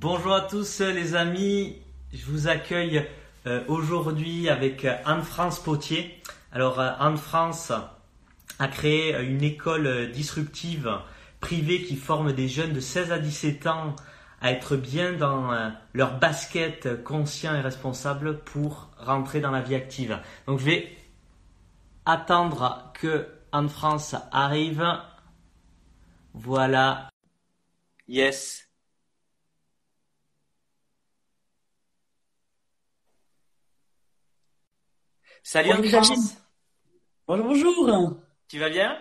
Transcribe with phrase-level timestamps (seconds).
[0.00, 1.80] Bonjour à tous les amis,
[2.12, 3.06] je vous accueille
[3.46, 6.20] euh, aujourd'hui avec Anne-France Potier.
[6.50, 7.70] Alors euh, Anne-France
[8.58, 10.98] a créé une école disruptive
[11.38, 13.94] privée qui forme des jeunes de 16 à 17 ans
[14.40, 19.76] à être bien dans euh, leur basket conscient et responsable pour rentrer dans la vie
[19.76, 20.18] active.
[20.48, 20.98] Donc je vais
[22.04, 24.84] attendre que Anne-France arrive.
[26.34, 27.10] Voilà.
[28.08, 28.73] Yes.
[35.46, 36.38] Salut Anne-France.
[37.28, 38.16] Bonjour, bonjour.
[38.48, 38.96] Tu vas bien?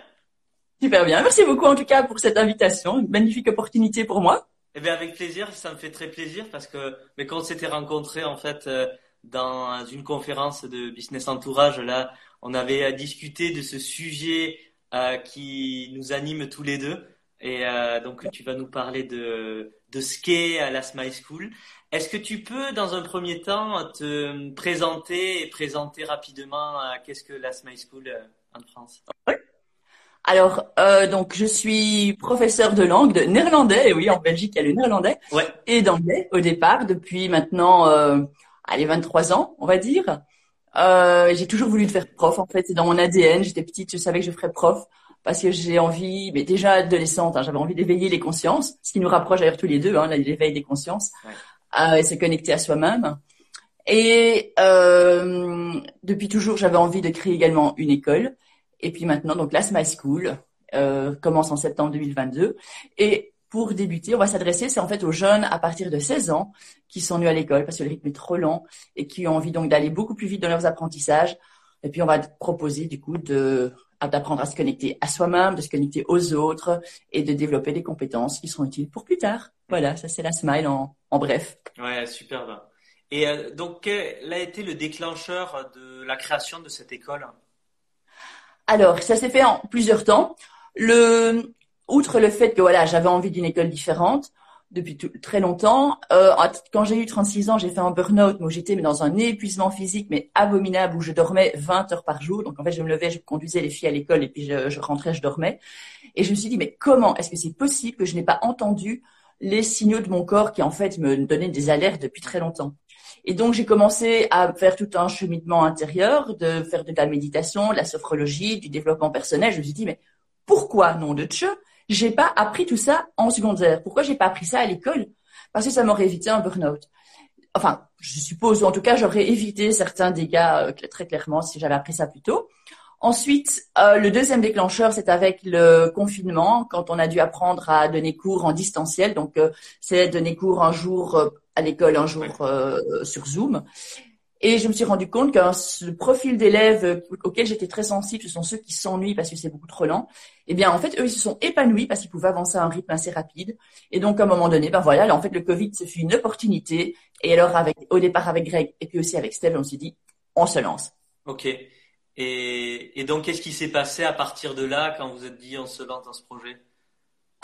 [0.82, 1.24] Super bien.
[1.24, 3.00] Merci beaucoup en tout cas pour cette invitation.
[3.00, 4.50] Une magnifique opportunité pour moi.
[4.76, 5.54] Eh bien, avec plaisir.
[5.54, 8.88] Ça me fait très plaisir parce que, mais quand on s'était rencontrés en fait euh,
[9.24, 12.12] dans une conférence de business entourage, là,
[12.42, 14.60] on avait discuté de ce sujet
[14.94, 17.08] euh, qui nous anime tous les deux.
[17.40, 21.52] Et euh, donc, tu vas nous parler de, de ski à la Smile School.
[21.94, 27.24] Est-ce que tu peux, dans un premier temps, te présenter et présenter rapidement euh, qu'est-ce
[27.24, 28.20] que la Smile School euh,
[28.56, 29.04] en France?
[29.28, 29.36] Oui.
[30.24, 33.90] Alors, euh, donc, je suis professeur de langue de néerlandais.
[33.90, 35.46] Et oui, en Belgique, il y a le néerlandais ouais.
[35.68, 38.22] et d'anglais au départ depuis maintenant, euh,
[38.64, 40.22] allez, 23 ans, on va dire.
[40.76, 42.40] Euh, j'ai toujours voulu faire prof.
[42.40, 43.44] En fait, c'est dans mon ADN.
[43.44, 44.84] J'étais petite, je savais que je ferais prof
[45.22, 49.00] parce que j'ai envie, mais déjà adolescente, hein, j'avais envie d'éveiller les consciences, ce qui
[49.00, 51.12] nous rapproche d'ailleurs tous les deux, hein, l'éveil des consciences.
[51.24, 51.32] Ouais
[51.80, 53.18] euh, et se connecter à soi-même.
[53.86, 58.36] Et euh, depuis toujours, j'avais envie de créer également une école.
[58.80, 60.38] Et puis maintenant, donc l'Asma School
[60.74, 62.56] euh, commence en septembre 2022.
[62.98, 66.32] Et pour débuter, on va s'adresser, c'est en fait aux jeunes à partir de 16
[66.32, 66.54] ans
[66.88, 68.64] qui sont nus à l'école parce que le rythme est trop lent
[68.96, 71.38] et qui ont envie donc d'aller beaucoup plus vite dans leurs apprentissages.
[71.84, 75.62] Et puis on va proposer du coup de d'apprendre à se connecter à soi-même, de
[75.62, 76.82] se connecter aux autres
[77.14, 79.52] et de développer des compétences qui seront utiles pour plus tard.
[79.70, 81.58] Voilà, ça c'est la smile en, en bref.
[81.78, 82.60] Ouais, superbe.
[83.12, 87.28] Et euh, donc, quel a été le déclencheur de la création de cette école?
[88.68, 90.36] Alors, ça s'est fait en plusieurs temps.
[90.76, 91.54] Le,
[91.88, 94.32] outre le fait que voilà, j'avais envie d'une école différente
[94.74, 96.00] depuis très longtemps.
[96.12, 96.36] Euh,
[96.74, 100.08] quand j'ai eu 36 ans, j'ai fait un burn-out, où j'étais dans un épuisement physique
[100.10, 102.44] mais abominable où je dormais 20 heures par jour.
[102.44, 104.70] Donc en fait, je me levais, je conduisais les filles à l'école et puis je,
[104.70, 105.60] je rentrais, je dormais.
[106.16, 108.40] Et je me suis dit mais comment est-ce que c'est possible que je n'ai pas
[108.42, 109.04] entendu
[109.40, 112.76] les signaux de mon corps qui en fait me donnaient des alertes depuis très longtemps?
[113.26, 117.72] Et donc j'ai commencé à faire tout un cheminement intérieur, de faire de la méditation,
[117.72, 119.54] de la sophrologie, du développement personnel.
[119.54, 120.00] Je me suis dit mais
[120.46, 121.50] pourquoi nom de Dieu?
[121.94, 125.08] J'ai pas appris tout ça en secondaire Pourquoi j'ai pas appris ça à l'école?
[125.52, 126.90] Parce que ça m'aurait évité un burn-out.
[127.56, 131.60] Enfin, je suppose, ou en tout cas, j'aurais évité certains dégâts euh, très clairement si
[131.60, 132.50] j'avais appris ça plus tôt.
[133.00, 137.88] Ensuite, euh, le deuxième déclencheur, c'est avec le confinement, quand on a dû apprendre à
[137.88, 139.14] donner cours en distanciel.
[139.14, 139.52] Donc, euh,
[139.82, 142.26] c'est donner cours un jour à l'école, un jour
[143.04, 143.64] sur Zoom.
[144.46, 145.40] Et je me suis rendu compte que
[145.86, 149.50] le profil d'élèves auquel j'étais très sensible, ce sont ceux qui s'ennuient parce que c'est
[149.50, 150.10] beaucoup trop lent.
[150.48, 152.68] Eh bien, en fait, eux, ils se sont épanouis parce qu'ils pouvaient avancer à un
[152.68, 153.58] rythme assez rapide.
[153.90, 156.00] Et donc, à un moment donné, ben voilà, là, en fait, le Covid, ce fut
[156.00, 156.98] une opportunité.
[157.24, 157.58] Et alors,
[157.90, 159.96] au départ avec Greg et puis aussi avec Steve, on s'est dit,
[160.36, 160.92] on se lance.
[161.26, 161.46] Ok.
[161.46, 165.58] Et, et donc, qu'est-ce qui s'est passé à partir de là quand vous êtes dit
[165.58, 166.62] on se lance dans ce projet?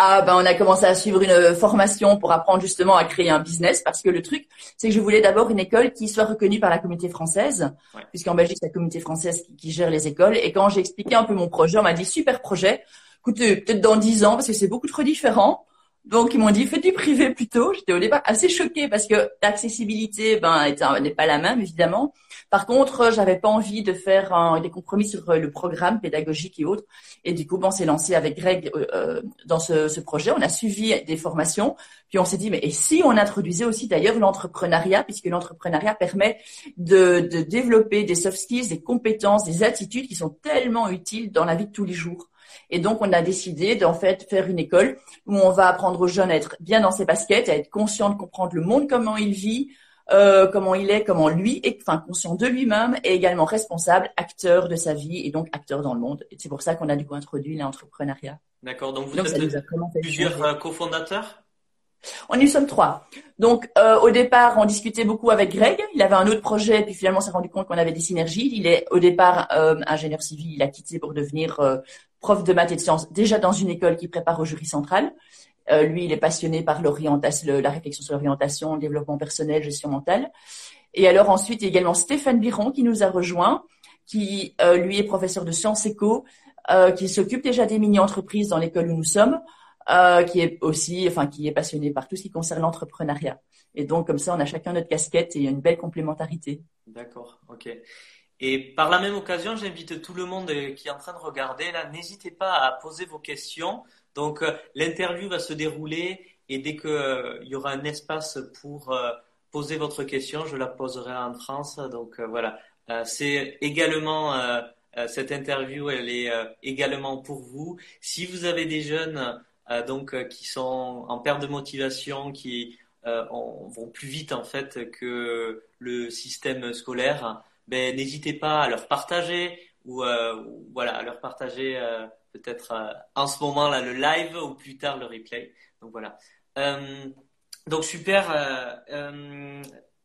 [0.02, 3.40] Ah ben on a commencé à suivre une formation pour apprendre justement à créer un
[3.40, 6.62] business parce que le truc c'est que je voulais d'abord une école qui soit reconnue
[6.62, 8.04] par la communauté française ouais.
[8.10, 10.38] puisqu'en Belgique c'est la communauté française qui, qui, gère les écoles.
[10.38, 12.82] Et quand j'ai expliqué un peu mon projet on m'a dit super projet.
[13.20, 15.66] Écoutez peut-être dans dix ans parce que c'est beaucoup trop différent
[16.10, 17.72] donc ils m'ont dit fais du privé plutôt.
[17.74, 22.14] J'étais au départ assez choquée parce que l'accessibilité ben n'est pas la même évidemment.
[22.50, 26.84] Par contre, j'avais pas envie de faire des compromis sur le programme pédagogique et autres.
[27.24, 30.32] Et du coup, on s'est lancé avec Greg euh, dans ce, projet.
[30.32, 31.76] On a suivi des formations,
[32.10, 36.40] puis on s'est dit mais si on introduisait aussi d'ailleurs l'entrepreneuriat puisque l'entrepreneuriat permet
[36.78, 41.54] de développer des soft skills, des compétences, des attitudes qui sont tellement utiles dans la
[41.54, 42.29] vie de tous les jours.
[42.70, 46.08] Et donc, on a décidé d'en fait faire une école où on va apprendre aux
[46.08, 49.18] jeunes à être bien dans ses baskets, à être conscient de comprendre le monde, comment
[49.18, 49.70] il vit,
[50.12, 54.68] euh, comment il est, comment lui est, enfin conscient de lui-même et également responsable, acteur
[54.68, 56.26] de sa vie et donc acteur dans le monde.
[56.32, 58.40] Et c'est pour ça qu'on a du coup introduit l'entrepreneuriat.
[58.64, 58.94] D'accord.
[58.94, 61.44] Donc vous donc, êtes plusieurs euh, cofondateurs?
[62.30, 63.08] On y sommes trois.
[63.38, 65.80] Donc euh, au départ, on discutait beaucoup avec Greg.
[65.96, 68.52] Il avait un autre projet, puis finalement, on s'est rendu compte qu'on avait des synergies.
[68.54, 70.54] Il est au départ euh, ingénieur civil.
[70.54, 71.78] Il a quitté pour devenir euh,
[72.20, 75.14] prof de maths et de sciences, déjà dans une école qui prépare au jury central.
[75.72, 80.32] Lui, il est passionné par l'orientation, la réflexion sur l'orientation, le développement personnel, gestion mentale.
[80.96, 83.62] Et alors ensuite, il y a également Stéphane Biron qui nous a rejoint,
[84.08, 86.26] qui lui est professeur de sciences éco,
[86.98, 89.40] qui s'occupe déjà des mini-entreprises dans l'école où nous sommes.
[89.90, 93.42] Euh, qui est aussi, enfin, qui est passionné par tout ce qui concerne l'entrepreneuriat.
[93.76, 95.78] Et donc, comme ça, on a chacun notre casquette et il y a une belle
[95.78, 96.62] complémentarité.
[96.88, 97.70] D'accord, ok.
[98.40, 101.72] Et par la même occasion, j'invite tout le monde qui est en train de regarder
[101.72, 103.84] là, n'hésitez pas à poser vos questions.
[104.16, 108.96] Donc, euh, l'interview va se dérouler et dès qu'il euh, y aura un espace pour
[109.52, 111.78] poser votre question, je la poserai en France.
[111.78, 112.60] Donc voilà,
[113.06, 114.36] c'est également
[115.08, 116.32] cette interview, elle est
[116.62, 117.78] également pour vous.
[118.02, 119.34] Si vous avez des jeunes euh,
[119.88, 124.90] donc euh, qui sont en perte de motivation, qui euh, vont plus vite en fait
[124.92, 130.04] que le système scolaire, ben, n'hésitez pas à leur partager ou
[130.74, 131.80] voilà à leur partager
[132.34, 132.74] peut-être
[133.16, 135.54] en ce moment là le live ou plus tard le replay.
[135.82, 136.18] Donc voilà.
[137.66, 138.84] donc super.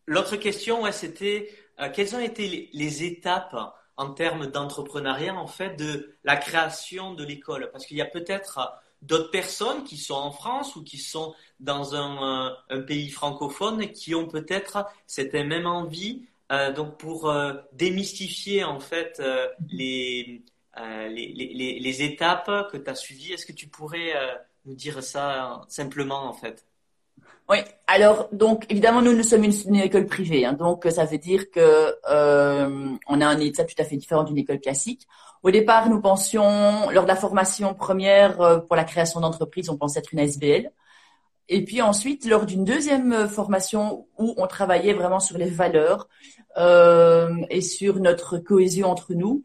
[0.06, 1.50] L'autre question, c'était
[1.93, 3.56] quelles ont été les, les étapes
[3.96, 7.70] en termes d'entrepreneuriat en fait de la création de l'école?
[7.72, 11.94] Parce qu'il y a peut-être d'autres personnes qui sont en France ou qui sont dans
[11.94, 16.22] un, euh, pays francophone qui ont peut-être cette même envie.
[16.52, 19.22] Euh, donc pour euh, démystifier en fait
[19.70, 20.42] les,
[20.76, 24.12] les, les, étapes que tu as suivies, est-ce que tu pourrais
[24.66, 26.66] nous dire ça simplement en fait?
[27.48, 31.50] Oui, alors donc évidemment nous nous sommes une, école privée, hein, donc ça veut dire
[31.50, 31.94] que
[33.06, 35.06] on a un état tout à fait différent d'une école classique.
[35.44, 39.76] Au départ, nous pensions, lors de la formation première euh, pour la création d'entreprise, on
[39.76, 40.73] pensait être une SBL.
[41.50, 46.08] Et puis ensuite, lors d'une deuxième euh, formation où on travaillait vraiment sur les valeurs
[46.56, 49.44] euh, et sur notre cohésion entre nous,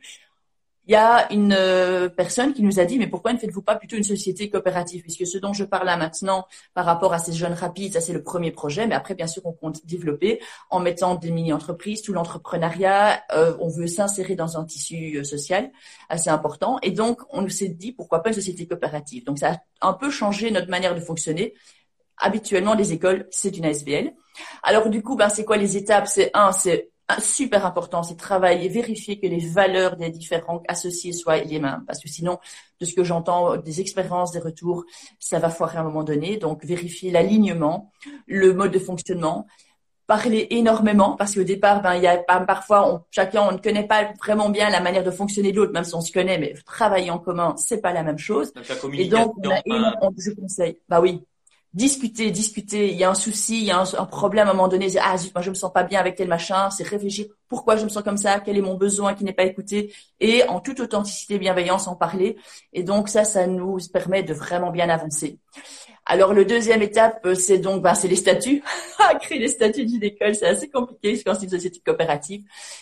[0.89, 3.75] il y a une euh, personne qui nous a dit, mais pourquoi ne faites-vous pas
[3.75, 5.03] plutôt une société coopérative?
[5.03, 8.11] Puisque ce dont je parle là maintenant par rapport à ces jeunes rapides, ça c'est
[8.11, 10.41] le premier projet, mais après, bien sûr, on compte développer
[10.71, 15.69] en mettant des mini-entreprises, tout l'entrepreneuriat, euh, on veut s'insérer dans un tissu euh, social
[16.09, 16.79] assez important.
[16.81, 19.25] Et donc, on s'est dit, pourquoi pas une société coopérative?
[19.25, 21.53] Donc, ça a un peu changé notre manière de fonctionner.
[22.17, 24.11] Habituellement, les écoles, c'est une ASBL.
[24.63, 26.07] Alors, du coup, ben, c'est quoi les étapes?
[26.07, 26.89] C'est un, c'est
[27.19, 31.83] super important, c'est travailler, vérifier que les valeurs des différents associés soient les mêmes.
[31.87, 32.39] Parce que sinon,
[32.79, 34.83] de ce que j'entends, des expériences, des retours,
[35.19, 36.37] ça va foirer à un moment donné.
[36.37, 37.91] Donc, vérifier l'alignement,
[38.27, 39.47] le mode de fonctionnement,
[40.09, 43.85] parler énormément parce qu'au départ, ben, il y a parfois, on, chacun, on ne connaît
[43.85, 46.55] pas vraiment bien la manière de fonctionner de l'autre, même si on se connaît, mais
[46.65, 48.51] travailler en commun, c'est pas la même chose.
[48.93, 51.23] Et donc, on je conseille, bah oui,
[51.73, 52.91] discuter, discuter.
[52.91, 54.87] Il y a un souci, il y a un, problème à un moment donné.
[55.01, 56.69] Ah zut, moi je me sens pas bien avec tel machin.
[56.69, 57.27] C'est réfléchir.
[57.47, 58.39] Pourquoi je me sens comme ça?
[58.39, 59.93] Quel est mon besoin qui n'est pas écouté?
[60.19, 62.37] Et en toute authenticité, bienveillance, en parler.
[62.73, 65.39] Et donc ça, ça nous permet de vraiment bien avancer.
[66.11, 68.63] Alors le deuxième étape, euh, c'est donc ben, c'est les statuts.
[69.21, 72.41] Créer les statuts d'une école, c'est assez compliqué quand c'est une société coopérative.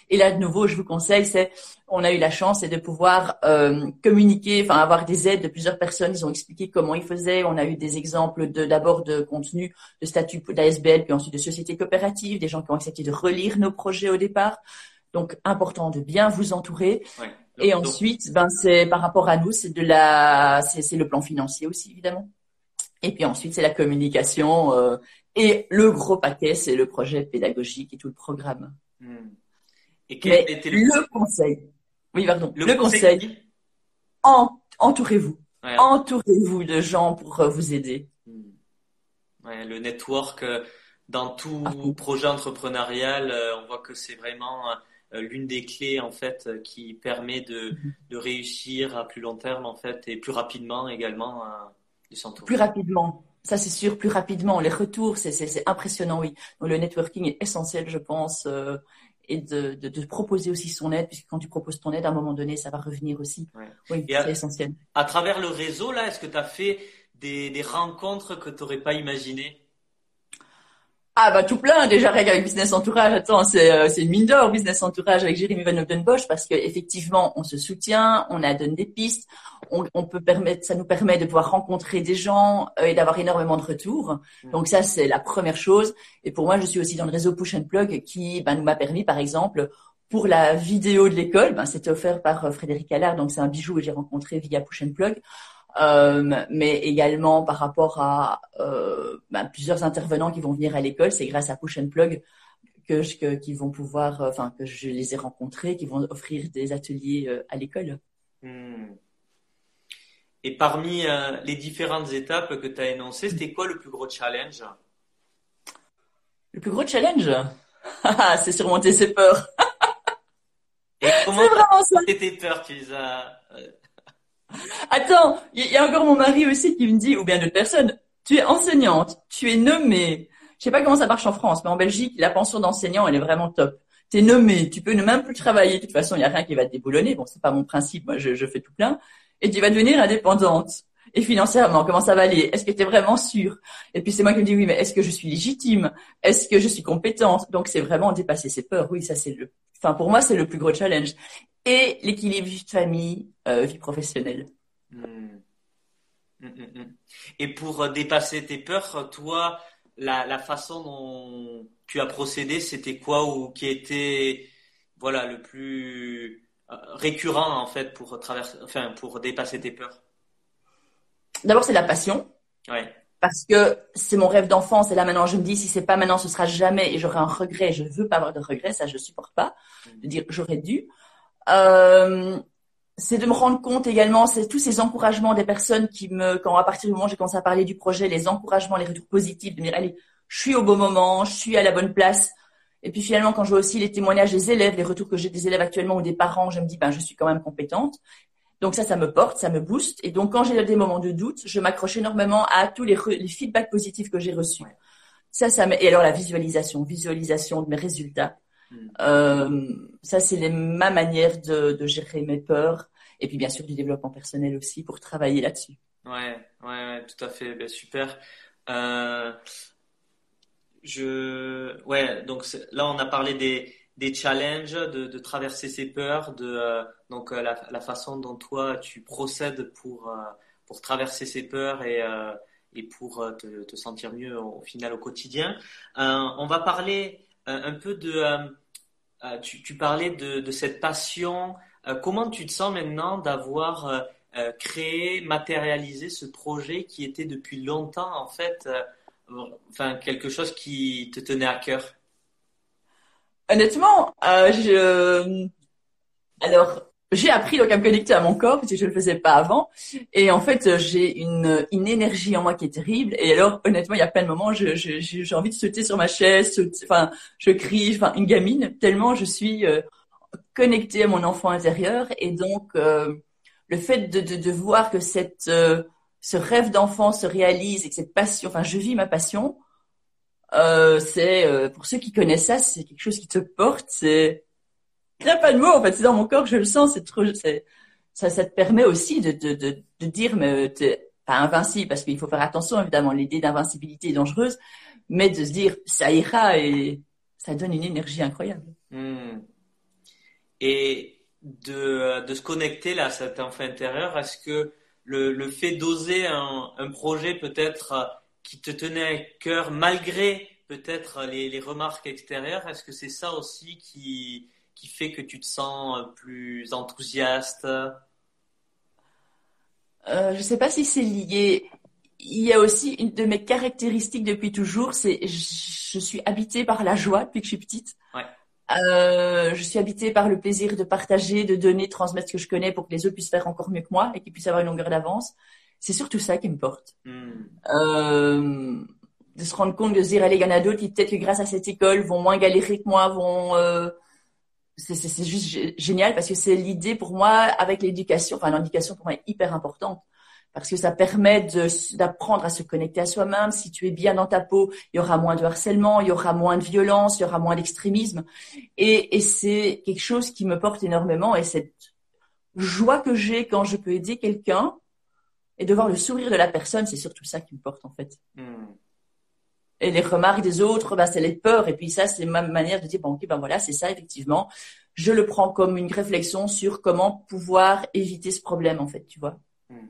[0.10, 1.52] Et là de nouveau, je vous conseille, c'est
[1.90, 5.78] on a eu la chance de pouvoir euh, communiquer, enfin avoir des aides de plusieurs
[5.78, 6.14] personnes.
[6.16, 7.44] Ils ont expliqué comment ils faisaient.
[7.44, 11.38] On a eu des exemples de d'abord de contenu, de statut d'ASBL, puis ensuite de
[11.38, 14.58] sociétés coopératives, des gens qui ont accepté de relire nos projets au départ.
[15.12, 17.04] Donc important de bien vous entourer.
[17.60, 21.68] Et ensuite, ben c'est par rapport à nous, c'est de la, c'est le plan financier
[21.68, 22.30] aussi évidemment.
[23.02, 24.74] Et puis ensuite, c'est la communication.
[24.74, 24.98] Euh,
[25.36, 28.74] et le gros paquet, c'est le projet pédagogique et tout le programme.
[29.00, 29.30] Hmm.
[30.10, 31.08] Et quel était le...
[31.10, 31.70] conseil
[32.14, 32.54] Oui, pardon.
[32.56, 33.44] Le, conseil,
[34.24, 35.38] entourez-vous.
[35.64, 38.08] Entourez-vous de gens pour euh, vous aider.
[38.26, 38.42] Hmm.
[39.44, 40.64] Ouais, le network, euh,
[41.10, 44.76] dans tout ah projet entrepreneurial, on voit que c'est vraiment
[45.14, 47.94] l'une des clés en fait qui permet de, mhm.
[48.10, 51.46] de réussir à plus long terme en fait et plus rapidement également
[52.46, 53.24] plus rapidement.
[53.44, 54.60] Ça, c'est sûr, plus rapidement.
[54.60, 56.34] Les retours, c'est impressionnant, oui.
[56.60, 58.78] Donc, le networking est essentiel, je pense, euh,
[59.30, 62.10] et de, de, de, proposer aussi son aide, puisque quand tu proposes ton aide, à
[62.10, 63.48] un moment donné, ça va revenir aussi.
[63.90, 64.74] Oui, c'est essentiel.
[64.96, 66.80] À travers le réseau, là, est-ce que tu as fait
[67.16, 69.67] des, des rencontres que tu n'aurais pas imaginées?
[71.20, 73.12] Ah bah tout plein déjà avec Business Entourage.
[73.12, 76.54] Attends, c'est euh, c'est une mine d'or Business Entourage avec Jérémy Van Bosch parce que
[76.54, 79.28] effectivement on se soutient, on a donné des pistes,
[79.72, 83.18] on, on, peut permettre, ça nous permet de pouvoir rencontrer des gens euh, et d'avoir
[83.18, 84.20] énormément de retours.
[84.44, 84.52] Mm.
[84.52, 85.96] Donc ça c'est la première chose.
[86.24, 88.64] Et pour moi je suis aussi dans le réseau Push and Plug qui bah, nous
[88.64, 89.72] m'a permis par exemple
[90.10, 93.48] pour la vidéo de l'école, ben, c'était offert par euh, Frédéric Allard, donc c'est un
[93.48, 95.20] bijou que j'ai rencontré via Push and Plug.
[95.80, 101.12] Euh, mais également par rapport à euh, ben, plusieurs intervenants qui vont venir à l'école.
[101.12, 102.24] C'est grâce à Push and Plug
[102.88, 106.50] que, je, qui vont pouvoir, euh, enfin que je les ai rencontrés, qui vont offrir
[106.50, 108.00] des ateliers à l'école.
[108.42, 108.96] Hmm.
[110.44, 111.04] Et parmi
[111.44, 114.64] les différentes étapes que tu as énoncées, c'était quoi le plus gros challenge?
[116.54, 117.30] Le plus gros challenge?
[118.44, 119.48] C'est surmonter ses peurs.
[121.02, 122.00] Et comment c'est vraiment ça.
[122.06, 122.62] tes peurs?
[122.64, 123.42] Tu les as
[124.90, 127.98] Attends, il y, a encore mon mari aussi qui me dit, ou bien d'autres personnes,
[128.24, 130.30] tu es enseignante, tu es nommée.
[130.60, 133.16] Je sais pas comment ça marche en France, mais en Belgique, la pension d'enseignant, elle
[133.16, 133.80] est vraiment top.
[134.10, 135.76] Tu es nommé, tu peux ne même plus travailler.
[135.76, 137.16] De toute façon, il y a rien qui va te déboulonner.
[137.16, 139.00] Bon, c'est pas mon principe, moi, je, je fais tout plein.
[139.42, 140.70] Et tu vas devenir indépendante.
[141.14, 142.50] Et financièrement, comment ça va aller?
[142.52, 143.58] Est-ce que tu es vraiment sûr
[143.94, 145.92] Et puis c'est moi qui me dis oui, mais est-ce que je suis légitime?
[146.24, 148.92] Est-ce que je suis compétente Donc c'est vraiment dépasser ses peurs.
[148.92, 149.52] Oui, ça c'est le.
[149.78, 151.14] Enfin pour moi c'est le plus gros challenge.
[151.68, 154.48] Et l'équilibre vie de famille, euh, vie professionnelle.
[154.90, 155.40] Hmm.
[156.40, 156.94] Hmm, hmm,
[157.40, 159.60] Et pour euh, dépasser tes peurs, toi,
[159.98, 164.48] la, la façon dont tu as procédé, c'était quoi ou qui était
[164.96, 170.02] voilà le plus euh, récurrent en fait pour traverser, enfin pour dépasser tes peurs?
[171.44, 172.32] D'abord, c'est la passion.
[172.70, 172.94] Ouais.
[173.20, 175.98] Parce que c'est mon rêve d'enfance et là maintenant je me dis si c'est pas
[175.98, 177.74] maintenant ce sera jamais et j'aurai un regret.
[177.74, 179.56] Je veux pas avoir de regret, ça je supporte pas.
[180.02, 180.88] De dire j'aurais dû.
[181.50, 182.40] Euh,
[182.98, 186.56] c'est de me rendre compte également, c'est tous ces encouragements des personnes qui me, quand
[186.58, 189.06] à partir du moment où j'ai commencé à parler du projet, les encouragements, les retours
[189.08, 189.96] positifs, de me dire allez,
[190.28, 192.32] je suis au bon moment, je suis à la bonne place.
[192.84, 195.30] Et puis finalement, quand je vois aussi les témoignages des élèves, les retours que j'ai
[195.30, 198.00] des élèves actuellement ou des parents, je me dis ben je suis quand même compétente.
[198.62, 200.00] Donc ça, ça me porte, ça me booste.
[200.04, 203.28] Et donc quand j'ai des moments de doute, je m'accroche énormément à tous les, les
[203.28, 204.64] feedbacks positifs que j'ai reçus.
[205.32, 208.38] Ça, ça et alors la visualisation, visualisation de mes résultats.
[208.72, 208.88] Hmm.
[209.00, 209.68] Euh,
[210.02, 212.90] ça, c'est ma manière de, de, gérer mes peurs.
[213.20, 215.74] Et puis bien sûr du développement personnel aussi pour travailler là-dessus.
[216.06, 218.18] Ouais, ouais, ouais, tout à fait, ben, super.
[218.70, 219.34] Euh,
[220.84, 226.36] je, ouais, donc là on a parlé des des challenges, de, de, traverser ses peurs,
[226.36, 230.14] de euh, donc la, la, façon dont toi tu procèdes pour
[230.68, 232.04] pour traverser ses peurs et
[232.74, 235.58] et pour te, te, sentir mieux au, final au quotidien.
[235.96, 238.24] on va parler un peu de
[239.42, 241.56] tu, tu, parlais de, cette passion.
[242.04, 244.06] comment tu te sens maintenant d'avoir
[244.60, 248.70] créé, matérialisé ce projet qui était depuis longtemps en fait,
[249.70, 251.98] enfin quelque chose qui te tenait à cœur?
[253.50, 255.48] Honnêtement, euh, je...
[256.42, 259.16] alors j'ai appris donc à me connecter à mon corps parce que je le faisais
[259.16, 259.70] pas avant.
[260.14, 263.16] Et en fait, j'ai une, une énergie en moi qui est terrible.
[263.20, 265.84] Et alors, honnêtement, il y a plein de moments, j'ai je, j'ai envie de sauter
[265.84, 269.82] sur ma chaise, enfin, je crie, enfin, une gamine, tellement je suis euh,
[270.54, 272.08] connectée à mon enfant intérieur.
[272.18, 273.16] Et donc, euh,
[273.68, 275.84] le fait de, de, de, voir que cette, euh,
[276.22, 279.58] ce rêve d'enfant se réalise et que cette passion, enfin, je vis ma passion,
[280.54, 283.86] euh, c'est euh, pour ceux qui connaissent ça, c'est quelque chose qui te porte.
[283.90, 284.46] C'est
[285.20, 285.94] il n'y a pas de mots en fait.
[285.94, 286.94] C'est dans mon corps je le sens.
[286.94, 287.24] C'est trop.
[288.14, 289.32] Ça, te permet aussi de
[290.02, 293.12] dire mais t'es pas invincible parce qu'il faut faire attention évidemment.
[293.12, 294.58] L'idée d'invincibilité est dangereuse,
[295.10, 297.02] mais de se dire ça ira et
[297.38, 298.74] ça donne une énergie incroyable.
[298.92, 299.42] Hmm.
[300.60, 304.18] Et de de se connecter là, cet enfant intérieur.
[304.18, 311.26] Est-ce que le fait d'oser un projet peut-être qui te tenait à cœur malgré peut-être
[311.26, 316.06] les, remarques extérieures Est-ce que c'est ça aussi qui, qui fait que tu te sens
[316.16, 317.66] plus enthousiaste?
[317.66, 317.92] Euh,
[320.06, 321.70] Je ne sais pas si c'est lié.
[322.20, 326.84] Il y a aussi une de mes caractéristiques depuis toujours, c'est je suis habitée par
[326.84, 327.96] la joie depuis que je suis petite.
[328.14, 328.26] Ouais.
[328.72, 332.48] Euh, je suis habitée par le plaisir de partager, de donner, transmettre ce que je
[332.48, 334.62] connais pour que les autres puissent faire encore mieux que moi et qu'ils puissent avoir
[334.62, 335.34] une longueur d'avance.
[335.80, 336.96] C'est surtout ça qui me porte.
[337.06, 337.46] Hmm.
[337.74, 338.84] Euh,
[339.36, 341.12] de se rendre compte de se dire, allez, il y en a d'autres qui peut-être
[341.12, 343.56] que grâce à cette école vont moins galérer que moi, vont...
[343.56, 343.90] Euh,
[344.78, 348.38] c'est juste génial parce que c'est l'idée pour moi avec l'éducation.
[348.38, 350.02] Enfin, l'éducation pour moi est hyper importante
[350.54, 351.48] parce que ça permet
[351.94, 353.52] d'apprendre à se connecter à soi-même.
[353.52, 356.12] Si tu es bien dans ta peau, il y aura moins de harcèlement, il y
[356.12, 358.24] aura moins de violence, il y aura moins d'extrémisme.
[358.78, 361.74] Et, et c'est quelque chose qui me porte énormément et cette
[362.56, 364.76] joie que j'ai quand je peux aider quelqu'un
[365.58, 367.90] et de voir le sourire de la personne, c'est surtout ça qui me porte en
[367.90, 368.18] fait.
[368.36, 368.66] Hmm.
[369.80, 371.68] Et les remarques des autres, ben, c'est les peurs.
[371.68, 374.50] Et puis ça, c'est ma manière de dire, bon, ok, ben voilà, c'est ça, effectivement.
[374.96, 379.20] Je le prends comme une réflexion sur comment pouvoir éviter ce problème, en fait, tu
[379.20, 379.40] vois.
[379.70, 379.88] Hmm.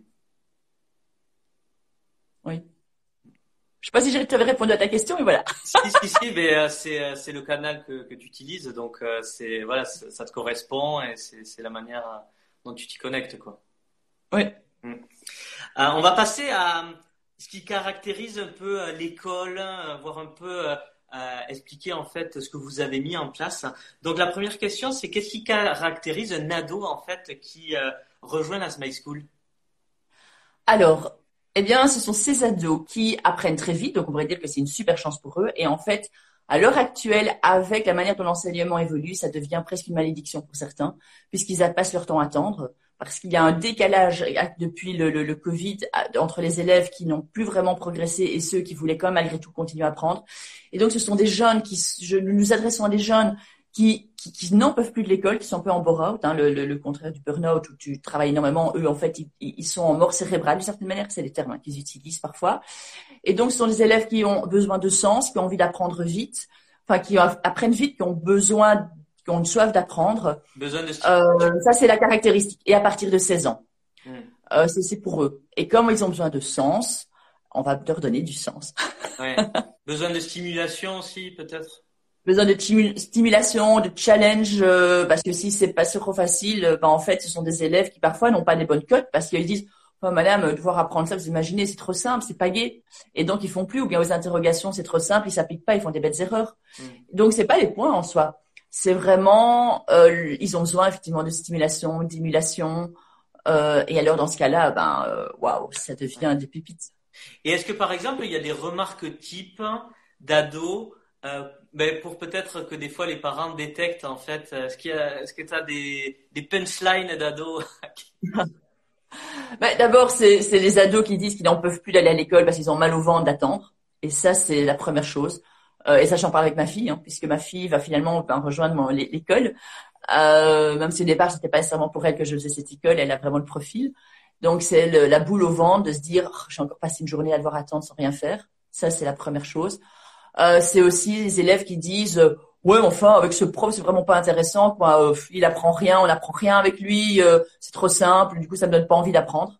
[2.43, 2.61] Oui.
[3.79, 5.45] Je sais pas si j'avais répondu à ta question, mais voilà.
[5.63, 9.01] si, si, si, mais euh, c'est, euh, c'est le canal que, que tu utilises, donc
[9.01, 12.03] euh, c'est voilà, ça te correspond et c'est, c'est la manière
[12.65, 13.61] dont tu t'y connectes, quoi.
[14.33, 14.43] Oui.
[14.83, 14.95] Hmm.
[15.77, 16.85] On va passer à
[17.37, 20.75] ce qui caractérise un peu euh, l'école, euh, voir un peu
[21.47, 23.65] expliquer en fait ce que vous avez mis en place.
[24.01, 27.75] Donc la première question, c'est qu'est-ce qui caractérise un ado en fait qui
[28.21, 29.25] rejoint la Smile School?
[30.65, 31.17] Alors,
[31.55, 34.47] eh bien, ce sont ces ados qui apprennent très vite, donc on pourrait dire que
[34.47, 35.49] c'est une super chance pour eux.
[35.55, 36.11] Et en fait,
[36.49, 40.55] à l'heure actuelle, avec la manière dont l'enseignement évolue, ça devient presque une malédiction pour
[40.55, 40.97] certains,
[41.29, 44.25] puisqu'ils passent leur temps à attendre parce qu'il y a un décalage
[44.59, 45.77] depuis le, le, le, Covid
[46.17, 49.39] entre les élèves qui n'ont plus vraiment progressé et ceux qui voulaient quand même malgré
[49.39, 50.25] tout continuer à apprendre.
[50.71, 53.37] Et donc, ce sont des jeunes qui, je, nous nous adressons à des jeunes
[53.71, 56.33] qui, qui, qui n'en peuvent plus de l'école, qui sont un peu en bore-out, hein,
[56.33, 58.73] le, le, contraire du burn-out où tu travailles énormément.
[58.75, 61.59] Eux, en fait, ils, ils sont en mort cérébrale d'une certaine manière, c'est les termes
[61.59, 62.61] qu'ils utilisent parfois.
[63.23, 66.03] Et donc, ce sont des élèves qui ont besoin de sens, qui ont envie d'apprendre
[66.03, 66.47] vite,
[66.87, 68.89] enfin qui apprennent vite, qui ont besoin
[69.27, 70.41] qui ont une soif d'apprendre.
[70.55, 72.61] Besoin de euh, ça, c'est la caractéristique.
[72.65, 73.65] Et à partir de 16 ans,
[74.05, 74.11] hmm.
[74.53, 75.43] euh, c'est pour eux.
[75.57, 77.07] Et comme ils ont besoin de sens,
[77.53, 78.73] on va leur donner du sens.
[79.19, 79.35] Ouais.
[79.87, 81.81] besoin de stimulation aussi, peut-être?
[82.23, 86.87] Besoin de stimulation, de challenge, euh, parce que si c'est pas trop facile, euh, bah,
[86.87, 89.47] en fait, ce sont des élèves qui parfois n'ont pas des bonnes cotes parce qu'ils
[89.47, 89.65] disent
[90.03, 92.83] Oh, madame, devoir apprendre ça, vous imaginez, c'est trop simple, c'est pas gai.
[93.15, 95.73] Et donc, ils font plus, ou bien aux interrogations, c'est trop simple, ils s'appliquent pas,
[95.73, 96.55] ils font des bêtes erreurs.
[96.77, 96.83] Hmm.
[97.13, 101.29] Donc, c'est pas les points en soi c'est vraiment, euh, ils ont besoin effectivement de
[101.29, 102.93] stimulation, d'émulation.
[103.47, 106.91] Euh, et alors dans ce cas-là, ben, euh, waouh, ça devient des pépites.
[107.43, 109.63] Et est-ce que par exemple, il y a des remarques types
[110.19, 110.91] d'ados
[111.73, 115.41] ben, pour peut-être que des fois les parents détectent en fait, est-ce qu'il est-ce que
[115.41, 117.65] tu as des, des punchlines d'ados?
[119.59, 122.45] Ben, D'abord, c'est, c'est les ados qui disent qu'ils n'en peuvent plus d'aller à l'école
[122.45, 123.73] parce qu'ils ont mal au ventre d'attendre.
[124.01, 125.41] Et ça, c'est la première chose.
[125.87, 128.39] Euh, et ça, j'en parle avec ma fille, hein, puisque ma fille va finalement ben,
[128.39, 129.55] rejoindre l'école.
[130.15, 132.99] Euh, même si au départ, c'était pas nécessairement pour elle que je faisais cette école,
[132.99, 133.93] elle a vraiment le profil.
[134.41, 137.33] Donc, c'est la boule au ventre de se dire, oh, j'ai encore passé une journée
[137.33, 138.47] à devoir attendre sans rien faire.
[138.71, 139.79] Ça, c'est la première chose.
[140.39, 142.21] Euh, c'est aussi les élèves qui disent,
[142.63, 144.71] ouais, enfin, avec ce prof, c'est vraiment pas intéressant.
[144.71, 145.13] Quoi.
[145.31, 147.21] il apprend rien, on n'apprend rien avec lui.
[147.59, 148.39] c'est trop simple.
[148.39, 149.53] Du coup, ça me donne pas envie d'apprendre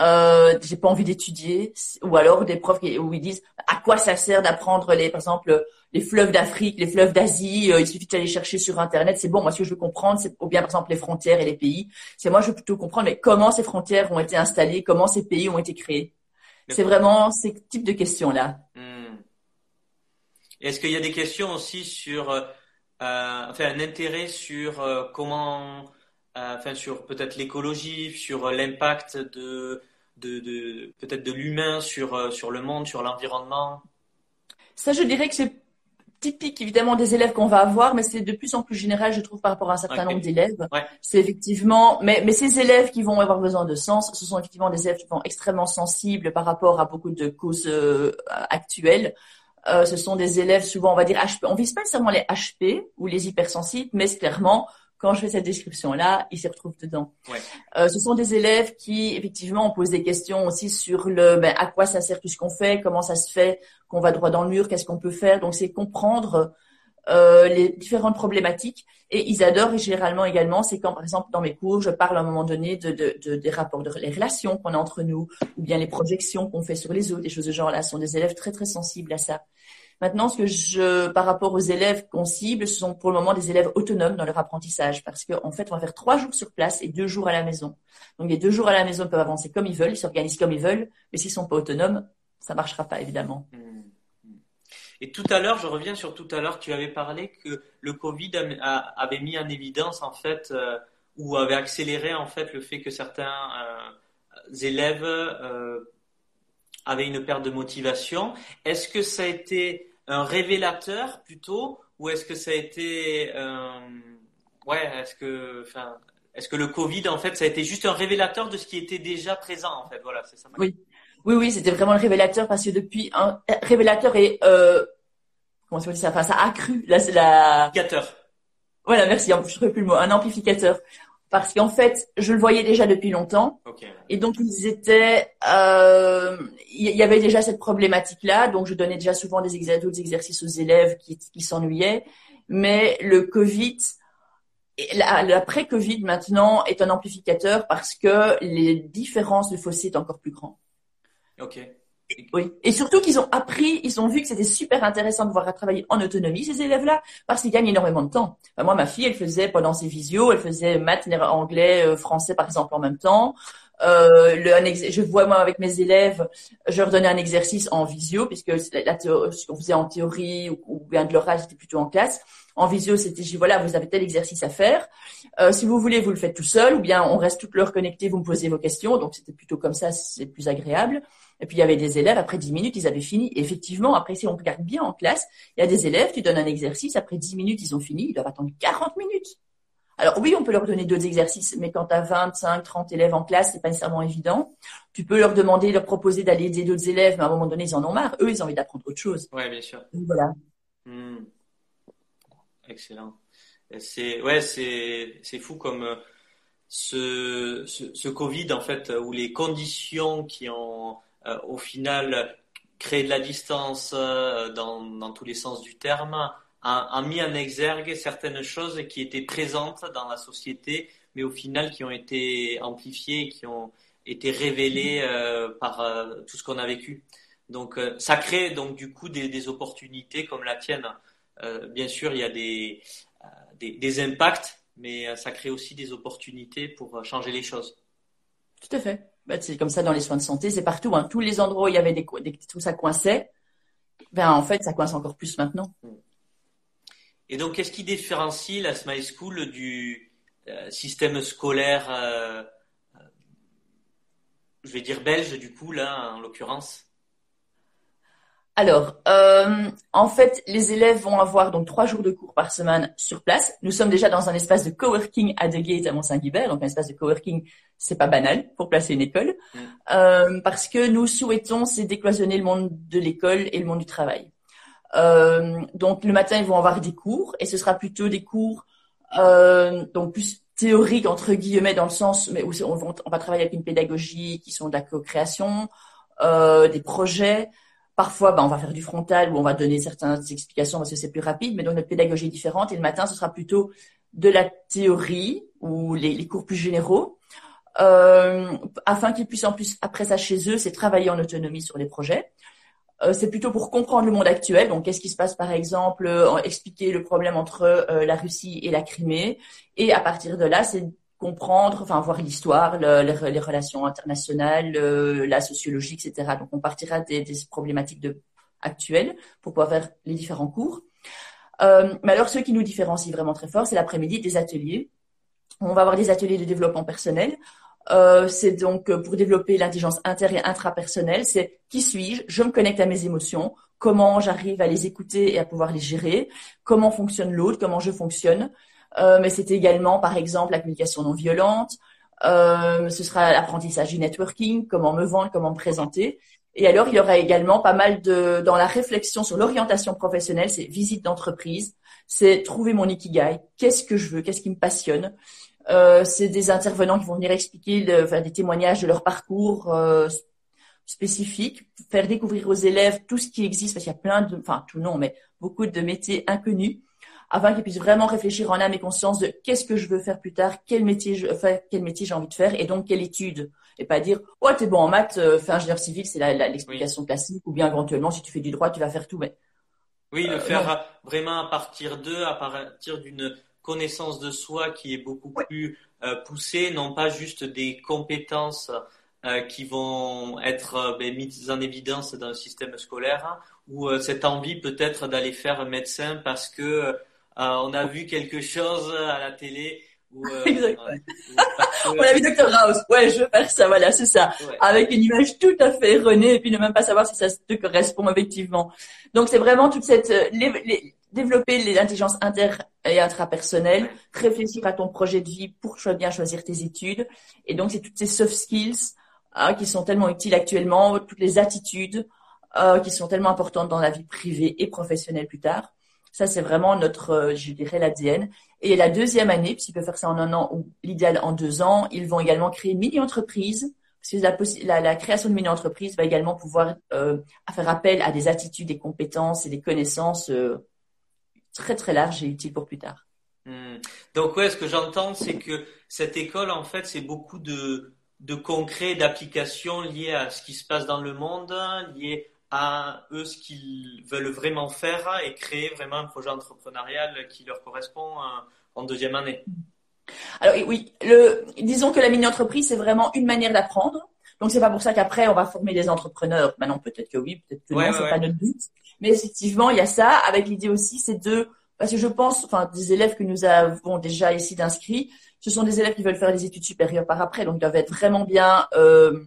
[0.00, 3.98] euh, j'ai pas envie d'étudier, ou alors des profs qui, où ils disent à quoi
[3.98, 8.06] ça sert d'apprendre les, par exemple, les fleuves d'Afrique, les fleuves d'Asie, euh, il suffit
[8.06, 9.42] d'aller chercher sur Internet, c'est bon.
[9.42, 11.56] Moi, ce que je veux comprendre, c'est ou bien par exemple les frontières et les
[11.56, 11.88] pays.
[12.16, 15.26] C'est moi, je veux plutôt comprendre, mais comment ces frontières ont été installées, comment ces
[15.26, 16.14] pays ont été créés.
[16.68, 18.60] C'est vraiment ces types de questions là.
[18.74, 19.16] Hmm.
[20.60, 22.42] Est-ce qu'il y a des questions aussi sur, euh,
[22.98, 25.84] enfin, un intérêt sur euh, comment
[26.36, 29.82] euh, enfin sur peut-être l'écologie, sur l'impact de,
[30.20, 33.82] de, de peut-être de l'humain sur euh, sur le monde, sur l'environnement?
[34.76, 35.52] Ça, je dirais que c'est
[36.20, 39.20] typique évidemment des élèves qu'on va avoir, mais c'est de plus en plus général, je
[39.20, 40.56] trouve, par rapport à un certain nombre d'élèves.
[41.00, 44.70] C'est effectivement, mais, mais ces élèves qui vont avoir besoin de sens, ce sont effectivement
[44.70, 48.12] des élèves qui sont extrêmement sensibles par rapport à beaucoup de causes euh,
[48.50, 49.14] actuelles.
[49.66, 51.38] Euh, ce sont des élèves souvent, on va dire HP.
[51.44, 54.68] On vise pas nécessairement les HP ou les hypersensibles, mais clairement
[55.00, 57.14] quand je fais cette description-là, ils s'y retrouvent dedans.
[57.28, 57.38] Ouais.
[57.78, 61.54] Euh, ce sont des élèves qui, effectivement, on pose des questions aussi sur le, ben,
[61.56, 64.30] à quoi ça sert tout ce qu'on fait, comment ça se fait qu'on va droit
[64.30, 65.40] dans le mur, qu'est-ce qu'on peut faire.
[65.40, 66.52] Donc, c'est comprendre
[67.08, 68.84] euh, les différentes problématiques.
[69.10, 72.16] Et ils adorent, et généralement également, c'est quand, par exemple, dans mes cours, je parle
[72.18, 75.02] à un moment donné de, de, de des rapports, de les relations qu'on a entre
[75.02, 77.82] nous, ou bien les projections qu'on fait sur les autres, des choses de genre là.
[77.82, 79.42] Ce sont des élèves très, très sensibles à ça.
[80.00, 83.34] Maintenant, ce que je, par rapport aux élèves qu'on cible, ce sont pour le moment
[83.34, 86.50] des élèves autonomes dans leur apprentissage, parce qu'en fait, on va faire trois jours sur
[86.52, 87.76] place et deux jours à la maison.
[88.18, 90.52] Donc, les deux jours à la maison peuvent avancer comme ils veulent, ils s'organisent comme
[90.52, 92.08] ils veulent, mais s'ils sont pas autonomes,
[92.38, 93.46] ça marchera pas évidemment.
[93.52, 93.70] Mmh.
[95.02, 97.92] Et tout à l'heure, je reviens sur tout à l'heure, tu avais parlé que le
[97.94, 98.32] Covid
[98.96, 100.78] avait mis en évidence en fait euh,
[101.16, 105.80] ou avait accéléré en fait le fait que certains euh, élèves euh,
[106.84, 108.34] avaient une perte de motivation.
[108.66, 113.70] Est-ce que ça a été un révélateur plutôt ou est-ce que ça a été euh,
[114.66, 115.96] ouais est-ce que enfin
[116.34, 118.76] est-ce que le Covid en fait ça a été juste un révélateur de ce qui
[118.76, 120.00] était déjà présent en fait?
[120.02, 120.76] Voilà c'est ça oui.
[121.24, 124.84] oui oui c'était vraiment le révélateur parce que depuis un révélateur et euh,
[125.68, 126.08] comment ça ça?
[126.08, 128.16] Enfin ça a accru là c'est la amplificateur.
[128.84, 130.80] Voilà merci je ne plus le mot un amplificateur
[131.30, 133.60] parce qu'en fait, je le voyais déjà depuis longtemps.
[134.08, 136.36] Et donc, ils étaient, euh,
[136.72, 138.48] il y avait déjà cette problématique-là.
[138.48, 142.04] Donc, je donnais déjà souvent des exercices aux élèves qui, qui s'ennuyaient.
[142.48, 143.78] Mais le Covid,
[144.94, 150.58] l'après-Covid maintenant est un amplificateur parce que les différences de fossé est encore plus grand.
[151.40, 151.60] Ok.
[152.32, 152.52] Oui.
[152.62, 155.86] Et surtout qu'ils ont appris, ils ont vu que c'était super intéressant de voir travailler
[155.88, 158.38] en autonomie, ces élèves-là, parce qu'ils gagnent énormément de temps.
[158.58, 162.46] moi, ma fille, elle faisait pendant ses visios, elle faisait maths, anglais, euh, français, par
[162.46, 163.34] exemple, en même temps.
[163.82, 166.28] Euh, je vois moi avec mes élèves,
[166.68, 170.86] je leur donnais un exercice en visio, puisque la, ce qu'on faisait en théorie ou,
[170.90, 172.20] bien de l'oral, c'était plutôt en classe.
[172.56, 174.86] En visio, c'était, je voilà, vous avez tel exercice à faire.
[175.40, 177.72] Euh, si vous voulez, vous le faites tout seul, ou bien on reste toutes l'heure
[177.72, 178.98] connectés, vous me posez vos questions.
[178.98, 181.02] Donc c'était plutôt comme ça, c'est plus agréable.
[181.40, 183.28] Et puis il y avait des élèves, après 10 minutes, ils avaient fini.
[183.34, 185.26] Et effectivement, après, si on regarde bien en classe,
[185.56, 188.08] il y a des élèves, tu donnes un exercice, après 10 minutes, ils ont fini,
[188.10, 189.38] ils doivent attendre 40 minutes.
[190.00, 193.12] Alors oui, on peut leur donner d'autres exercices, mais quand tu as 25, 30 élèves
[193.12, 194.54] en classe, c'est pas nécessairement évident.
[194.94, 197.64] Tu peux leur demander, leur proposer d'aller aider d'autres élèves, mais à un moment donné,
[197.64, 198.16] ils en ont marre.
[198.20, 199.28] Eux, ils ont envie d'apprendre autre chose.
[199.32, 199.84] Oui, bien sûr.
[199.92, 200.32] voilà.
[200.86, 201.18] Hmm.
[202.66, 203.14] Excellent.
[203.78, 205.96] C'est ouais, c'est c'est fou comme euh,
[206.66, 210.94] ce, ce, ce Covid en fait où les conditions qui ont euh,
[211.44, 212.36] au final
[212.78, 217.94] créé de la distance euh, dans tous les sens du terme a, mis en exergue
[217.94, 223.28] certaines choses qui étaient présentes dans la société, mais au final qui ont été amplifiées,
[223.28, 223.72] qui ont
[224.06, 227.04] été révélées euh, par euh, tout ce qu'on a vécu.
[227.48, 230.86] Donc euh, ça crée donc du coup des, opportunités comme la tienne.
[231.70, 237.32] bien sûr, il y a des impacts, mais ça crée aussi des opportunités pour changer
[237.32, 237.76] les choses.
[238.60, 239.10] Tout à fait.
[239.30, 240.96] Bah, c'est comme ça dans les soins de santé, c'est partout.
[240.96, 241.04] Hein.
[241.04, 242.04] Tous les endroits où il y avait des,
[242.58, 243.30] ça coinçait,
[244.10, 245.72] ben en fait ça coince encore plus maintenant.
[247.28, 250.10] Et donc, qu'est-ce qui différencie la Smile School du
[250.48, 252.42] euh, système scolaire, euh,
[252.96, 252.98] euh,
[254.64, 256.89] je vais dire belge, du coup, là, en l'occurrence?
[258.56, 262.92] Alors, euh, en fait, les élèves vont avoir donc trois jours de cours par semaine
[262.96, 263.54] sur place.
[263.62, 266.66] Nous sommes déjà dans un espace de coworking à De Gate à Mont-Saint-Guibert, donc un
[266.66, 269.58] espace de coworking, c'est pas banal pour placer une école, mm.
[269.92, 273.86] euh, parce que nous souhaitons c'est décloisonner le monde de l'école et le monde du
[273.86, 274.30] travail.
[274.96, 278.66] Euh, donc le matin, ils vont avoir des cours et ce sera plutôt des cours
[279.18, 283.18] euh, donc plus théoriques entre guillemets dans le sens, mais où on va, on va
[283.18, 285.68] travailler avec une pédagogie qui sont de la co-création,
[286.20, 287.48] euh, des projets.
[288.00, 290.96] Parfois, ben, on va faire du frontal où on va donner certaines explications parce que
[290.96, 292.72] c'est plus rapide, mais donc notre pédagogie est différente.
[292.72, 293.72] Et le matin, ce sera plutôt
[294.14, 297.18] de la théorie ou les, cours plus généraux,
[297.78, 301.76] euh, afin qu'ils puissent en plus après ça chez eux, c'est travailler en autonomie sur
[301.76, 302.32] les projets.
[303.02, 304.70] Euh, c'est plutôt pour comprendre le monde actuel.
[304.70, 306.10] Donc, qu'est-ce qui se passe, par exemple,
[306.42, 309.38] expliquer le problème entre euh, la Russie et la Crimée.
[309.76, 310.88] Et à partir de là, c'est
[311.20, 316.36] comprendre, enfin, voir l'histoire, les, relations internationales, la sociologie, etc.
[316.38, 318.20] Donc, on partira des, problématiques de,
[318.62, 320.82] actuelles pour pouvoir faire les différents cours.
[321.60, 324.90] mais alors, ce qui nous différencie vraiment très fort, c'est l'après-midi des ateliers.
[325.60, 327.36] On va avoir des ateliers de développement personnel
[327.90, 331.24] euh, c'est donc euh, pour développer l'intelligence inter et intrapersonnelle.
[331.24, 332.22] C'est qui suis-je?
[332.28, 333.54] Je me connecte à mes émotions.
[333.78, 336.28] Comment j'arrive à les écouter et à pouvoir les gérer?
[336.62, 337.58] Comment fonctionne l'autre?
[337.58, 338.44] Comment je fonctionne?
[338.44, 338.48] euh,
[338.98, 341.78] Mais c'est également, par exemple, la communication non violente.
[342.24, 346.18] Euh, ce sera l'apprentissage du networking, comment me vendre, comment me présenter.
[346.54, 350.50] Et alors, il y aura également pas mal de dans la réflexion sur l'orientation professionnelle,
[350.50, 351.76] c'est visite d'entreprise,
[352.06, 355.14] c'est trouver mon ikigai, qu'est-ce que je veux, qu'est-ce qui me passionne.
[355.70, 360.08] Euh, c'est des intervenants qui vont venir expliquer des témoignages de leur parcours euh,
[360.86, 364.36] spécifique, faire découvrir aux élèves tout ce qui existe, parce qu'il y a plein de,
[364.36, 366.78] enfin tout non, mais beaucoup de métiers inconnus,
[367.30, 370.20] afin qu'ils puissent vraiment réfléchir en âme et conscience de qu'est-ce que je veux faire
[370.20, 373.02] plus tard, quel métier je, enfin, quel métier j'ai envie de faire, et donc quelle
[373.02, 377.04] étude, et pas dire oh t'es bon en maths, euh, fais ingénieur civil, c'est l'explication
[377.04, 379.36] classique, ou bien éventuellement si tu fais du droit, tu vas faire tout, mais
[380.12, 384.94] oui, le euh, faire vraiment à partir d'eux, à partir d'une connaissance de soi qui
[384.94, 388.72] est beaucoup plus euh, poussée, non pas juste des compétences
[389.24, 393.38] euh, qui vont être ben, mises en évidence dans le système scolaire, hein,
[393.68, 396.98] ou cette envie peut-être d'aller faire médecin parce que
[397.40, 399.82] on a vu quelque chose à la télé.
[400.12, 400.24] Ou,
[401.86, 402.78] On a vu Dr House.
[402.88, 403.68] Ouais, je veux faire ça.
[403.68, 404.32] Voilà, c'est ça.
[404.60, 407.28] Avec une image tout à fait erronée et puis ne même pas savoir si ça
[407.30, 408.72] te correspond effectivement.
[409.14, 412.50] Donc c'est vraiment toute cette les, développer l'intelligence inter
[412.84, 417.06] et intrapersonnelle, réfléchir à ton projet de vie pour bien choisir tes études.
[417.46, 418.94] Et donc, c'est toutes ces soft skills
[419.32, 422.08] hein, qui sont tellement utiles actuellement, toutes les attitudes
[422.56, 425.72] euh, qui sont tellement importantes dans la vie privée et professionnelle plus tard.
[426.12, 428.30] Ça, c'est vraiment notre, euh, je dirais, l'ADN.
[428.60, 431.62] Et la deuxième année, puisqu'ils peuvent faire ça en un an ou l'idéal en deux
[431.62, 433.74] ans, ils vont également créer une mini-entreprise.
[434.00, 437.18] Parce que la, création de mini-entreprise va également pouvoir euh,
[437.54, 440.66] faire appel à des attitudes, des compétences et des connaissances euh,
[441.54, 443.06] très très large et utile pour plus tard.
[443.44, 443.76] Hmm.
[444.14, 448.34] Donc ouais, ce que j'entends, c'est que cette école, en fait, c'est beaucoup de, de
[448.34, 451.54] concret, d'applications liées à ce qui se passe dans le monde,
[451.94, 457.44] liées à eux ce qu'ils veulent vraiment faire et créer vraiment un projet entrepreneurial qui
[457.44, 458.40] leur correspond euh,
[458.74, 459.44] en deuxième année.
[460.40, 464.08] Alors oui, le, disons que la mini-entreprise, c'est vraiment une manière d'apprendre.
[464.40, 466.54] Donc c'est pas pour ça qu'après on va former des entrepreneurs.
[466.58, 468.56] Maintenant peut-être que oui, peut-être que non, c'est pas notre but.
[469.00, 470.10] Mais effectivement, il y a ça.
[470.10, 473.98] Avec l'idée aussi, c'est de, parce que je pense, enfin, des élèves que nous avons
[473.98, 475.10] déjà ici d'inscrits,
[475.40, 477.76] ce sont des élèves qui veulent faire des études supérieures par après, donc ils doivent
[477.76, 479.24] être vraiment bien euh,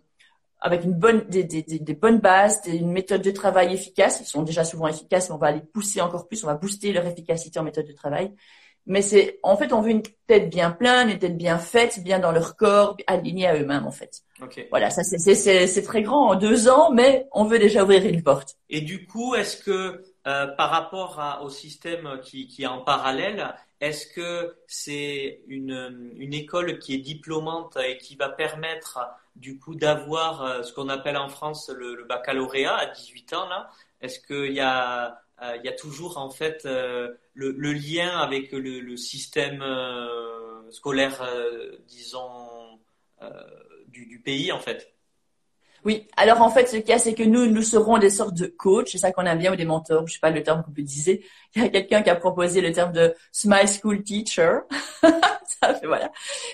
[0.64, 4.22] avec une bonne, des, des, des, bonnes bases, une méthode de travail efficace.
[4.22, 6.94] Ils sont déjà souvent efficaces, mais on va les pousser encore plus, on va booster
[6.94, 8.32] leur efficacité en méthode de travail.
[8.86, 12.20] mais c'est en fait on veut une tête bien pleine, une tête bien faite, bien
[12.20, 14.22] dans leur corps, alignée à eux-mêmes en fait.
[14.42, 14.68] Okay.
[14.70, 18.24] Voilà, ça c'est c'est très grand en deux ans, mais on veut déjà ouvrir une
[18.24, 18.56] porte.
[18.70, 22.80] Et du coup, est-ce que euh, par rapport à, au système qui, qui est en
[22.80, 29.00] parallèle, est-ce que c'est une, école qui est diplômante et qui va permettre
[29.36, 33.70] du coup d'avoir euh, ce qu'on appelle en France le, baccalauréat à 18 ans là?
[34.00, 38.54] Est-ce qu'il y a euh, il y a toujours en fait euh, le, lien avec
[38.54, 39.62] le, système
[40.70, 41.22] scolaire,
[41.86, 42.80] disons,
[43.88, 44.93] du, du, pays en fait?
[45.86, 48.36] Oui, alors en fait, ce qu'il y a, c'est que nous, nous serons des sortes
[48.36, 50.64] de coachs, c'est ça qu'on aime bien, ou des mentors, je sais pas le terme
[50.64, 51.18] qu'on peut dire.
[51.56, 54.60] Il y a quelqu'un qui a proposé le terme de Smile School Teacher.
[55.02, 56.12] ça fait, voilà.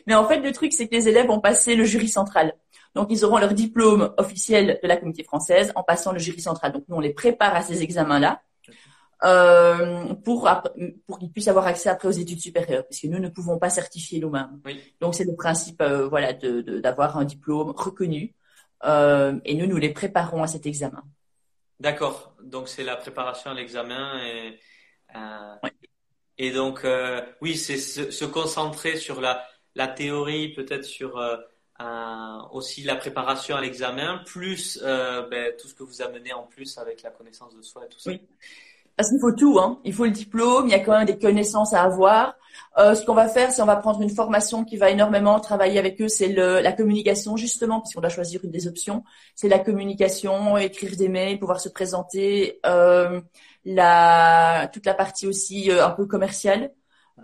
[0.08, 2.54] Mais en fait, le truc, c'est que les élèves ont passé le jury central.
[2.96, 6.72] Donc, ils auront leur diplôme officiel de la communauté française en passant le jury central.
[6.72, 8.42] Donc, nous, on les prépare à ces examens-là
[9.24, 10.50] euh, pour
[11.06, 14.20] pour qu'ils puissent avoir accès après aux études supérieures, puisque nous ne pouvons pas certifier
[14.20, 14.62] nous-mêmes.
[14.66, 14.80] Oui.
[15.02, 18.34] Donc c'est le principe, euh, voilà, de d'avoir un diplôme reconnu,
[18.84, 21.04] euh, et nous nous les préparons à cet examen.
[21.80, 22.34] D'accord.
[22.42, 24.60] Donc c'est la préparation à l'examen et
[25.16, 25.70] euh, oui.
[26.38, 31.22] et donc euh, oui, c'est se, se, concentrer sur la la théorie, peut-être sur
[32.52, 37.02] aussi la préparation à l'examen, plus ben, tout ce que vous amenez en plus avec
[37.04, 38.10] la connaissance de soi et tout ça.
[38.10, 38.22] Oui.
[39.00, 39.80] Parce qu'il faut tout, hein.
[39.86, 42.36] Il faut le diplôme, il y a quand même des connaissances à avoir.
[42.78, 45.80] Euh, ce qu'on va faire, c'est on va prendre une formation qui va énormément travailler
[45.80, 49.06] avec eux, c'est la communication justement, puisqu'on doit choisir une des options.
[49.36, 53.22] C'est la communication, écrire des mails, pouvoir se présenter, euh,
[53.64, 56.74] la toute la partie aussi euh, un peu commerciale,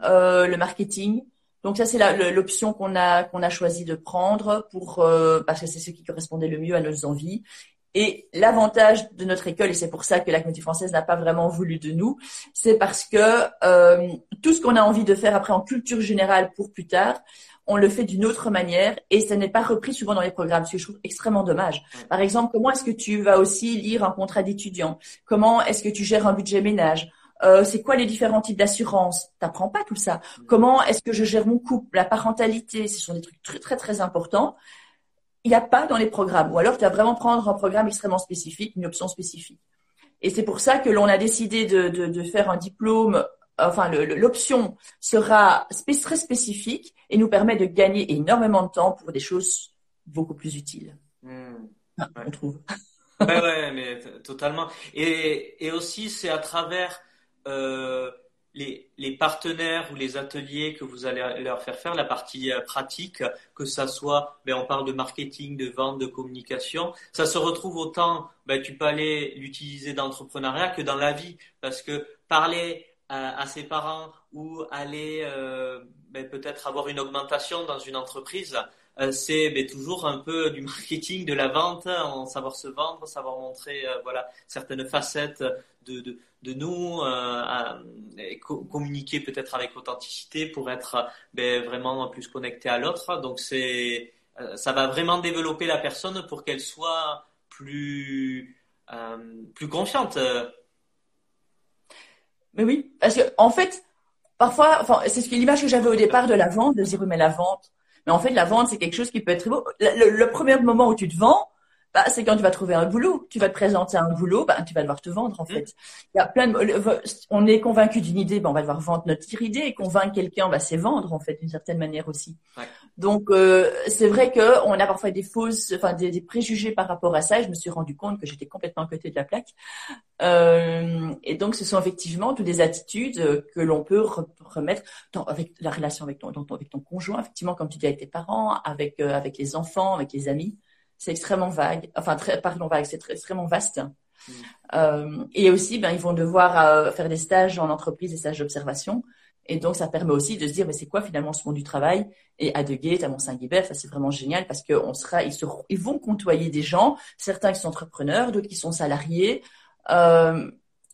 [0.06, 1.26] euh, le marketing.
[1.66, 2.00] Donc ça c'est
[2.32, 6.06] l'option qu'on a qu'on a choisi de prendre pour euh, parce que c'est ce qui
[6.06, 7.44] correspondait le mieux à nos envies
[7.96, 11.16] et l'avantage de notre école, et c'est pour ça que la communauté française n'a pas
[11.16, 12.18] vraiment voulu de nous,
[12.54, 13.18] c'est parce que
[13.64, 14.10] euh,
[14.44, 17.16] tout ce qu'on a envie de faire après en culture générale pour plus tard,
[17.68, 20.66] on le fait d'une autre manière et ça n'est pas repris souvent dans les programmes,
[20.66, 21.84] ce que je trouve extrêmement dommage.
[22.10, 25.00] Par exemple, comment est-ce que tu vas aussi lire un contrat d'étudiant?
[25.24, 27.10] Comment est-ce que tu gères un budget ménage?
[27.44, 30.22] Euh, c'est quoi les différents types d'assurance T'apprends pas tout ça.
[30.48, 33.78] Comment est-ce que je gère mon couple, la parentalité Ce sont des trucs très très
[33.78, 34.56] très importants
[35.46, 36.52] il n'y a pas dans les programmes.
[36.52, 39.62] Ou alors, tu vas vraiment prendre un programme extrêmement spécifique, une option spécifique.
[40.22, 43.24] Et c'est pour ça que l'on a décidé de, de, de, faire un diplôme.
[43.60, 45.68] Enfin, l'option sera
[46.02, 49.72] très spécifique et nous permet de gagner énormément de temps pour des choses
[50.08, 50.98] beaucoup plus utiles.
[51.22, 51.54] Mmh.
[52.00, 52.06] Ouais.
[52.26, 52.60] On trouve.
[53.20, 54.68] ouais, ouais, mais totalement.
[54.96, 57.00] Et, et aussi, c'est à travers
[57.48, 58.10] euh,
[58.56, 63.24] les, partenaires ou les ateliers que vous allez leur faire faire, la partie euh, pratique,
[63.54, 67.78] que ça soit, ben, on parle de marketing, de vente, de communication, ça se retrouve
[67.78, 72.86] autant, ben, tu peux aller l'utiliser dans l'entrepreneuriat que dans la vie, parce que parler
[73.10, 78.56] à, à ses parents ou aller euh, ben, peut-être avoir une augmentation dans une entreprise,
[78.56, 78.62] euh,
[79.12, 83.40] c'est ben, toujours un peu du marketing, de la vente, en savoir se vendre, savoir
[83.40, 85.44] montrer euh, voilà certaines facettes
[85.86, 87.64] de, de, nous, euh,
[88.72, 93.20] communiquer peut-être avec authenticité pour être ben, vraiment plus connecté à l'autre.
[93.22, 94.14] Donc c'est
[94.56, 98.58] ça va vraiment développer la personne pour qu'elle soit plus
[99.56, 100.18] plus confiante.
[102.54, 103.84] Mais oui, parce que en fait,
[104.38, 107.30] parfois, c'est ce l'image que j'avais au départ de la vente, de dire mais la
[107.30, 107.72] vente
[108.06, 109.48] mais en fait, la vente, c'est quelque chose qui peut être.
[109.48, 111.50] Le, le, le premier moment où tu te vends,
[111.96, 113.26] bah, c'est quand tu vas trouver un boulot.
[113.30, 115.74] Tu vas te présenter un boulot, bah, tu vas devoir te vendre, en fait.
[116.14, 116.58] Il y a plein de,
[117.30, 120.50] on est convaincu d'une idée, bah, on va devoir vendre notre idée et convaincre quelqu'un,
[120.50, 122.36] bah, c'est vendre, en fait, d'une certaine manière aussi.
[122.58, 122.66] Ouais.
[122.98, 126.90] Donc, euh, c'est vrai que on a parfois des fausses, enfin, des, des, préjugés par
[126.90, 127.40] rapport à ça.
[127.40, 129.54] Et je me suis rendu compte que j'étais complètement à côté de la plaque.
[130.22, 134.04] Euh, et donc, ce sont effectivement toutes des attitudes que l'on peut
[134.44, 134.82] remettre
[135.14, 138.00] dans, avec la relation avec ton, dans, avec ton conjoint, effectivement, comme tu dis avec
[138.00, 140.58] tes parents, avec, euh, avec les enfants, avec les amis
[140.98, 143.82] c'est extrêmement vague, enfin très, pardon vague, c'est extrêmement vaste.
[144.28, 144.32] Mm.
[144.74, 148.40] Euh, et aussi, ben ils vont devoir euh, faire des stages en entreprise, des stages
[148.40, 149.04] d'observation.
[149.48, 151.64] Et donc, ça permet aussi de se dire, mais c'est quoi finalement ce monde du
[151.64, 152.08] travail?
[152.40, 155.80] Et à Deguet, à Mont-Saint-Guibert, ça c'est vraiment génial parce qu'on sera, ils, seront, ils
[155.80, 159.44] vont côtoyer des gens, certains qui sont entrepreneurs, d'autres qui sont salariés,
[159.92, 160.50] euh,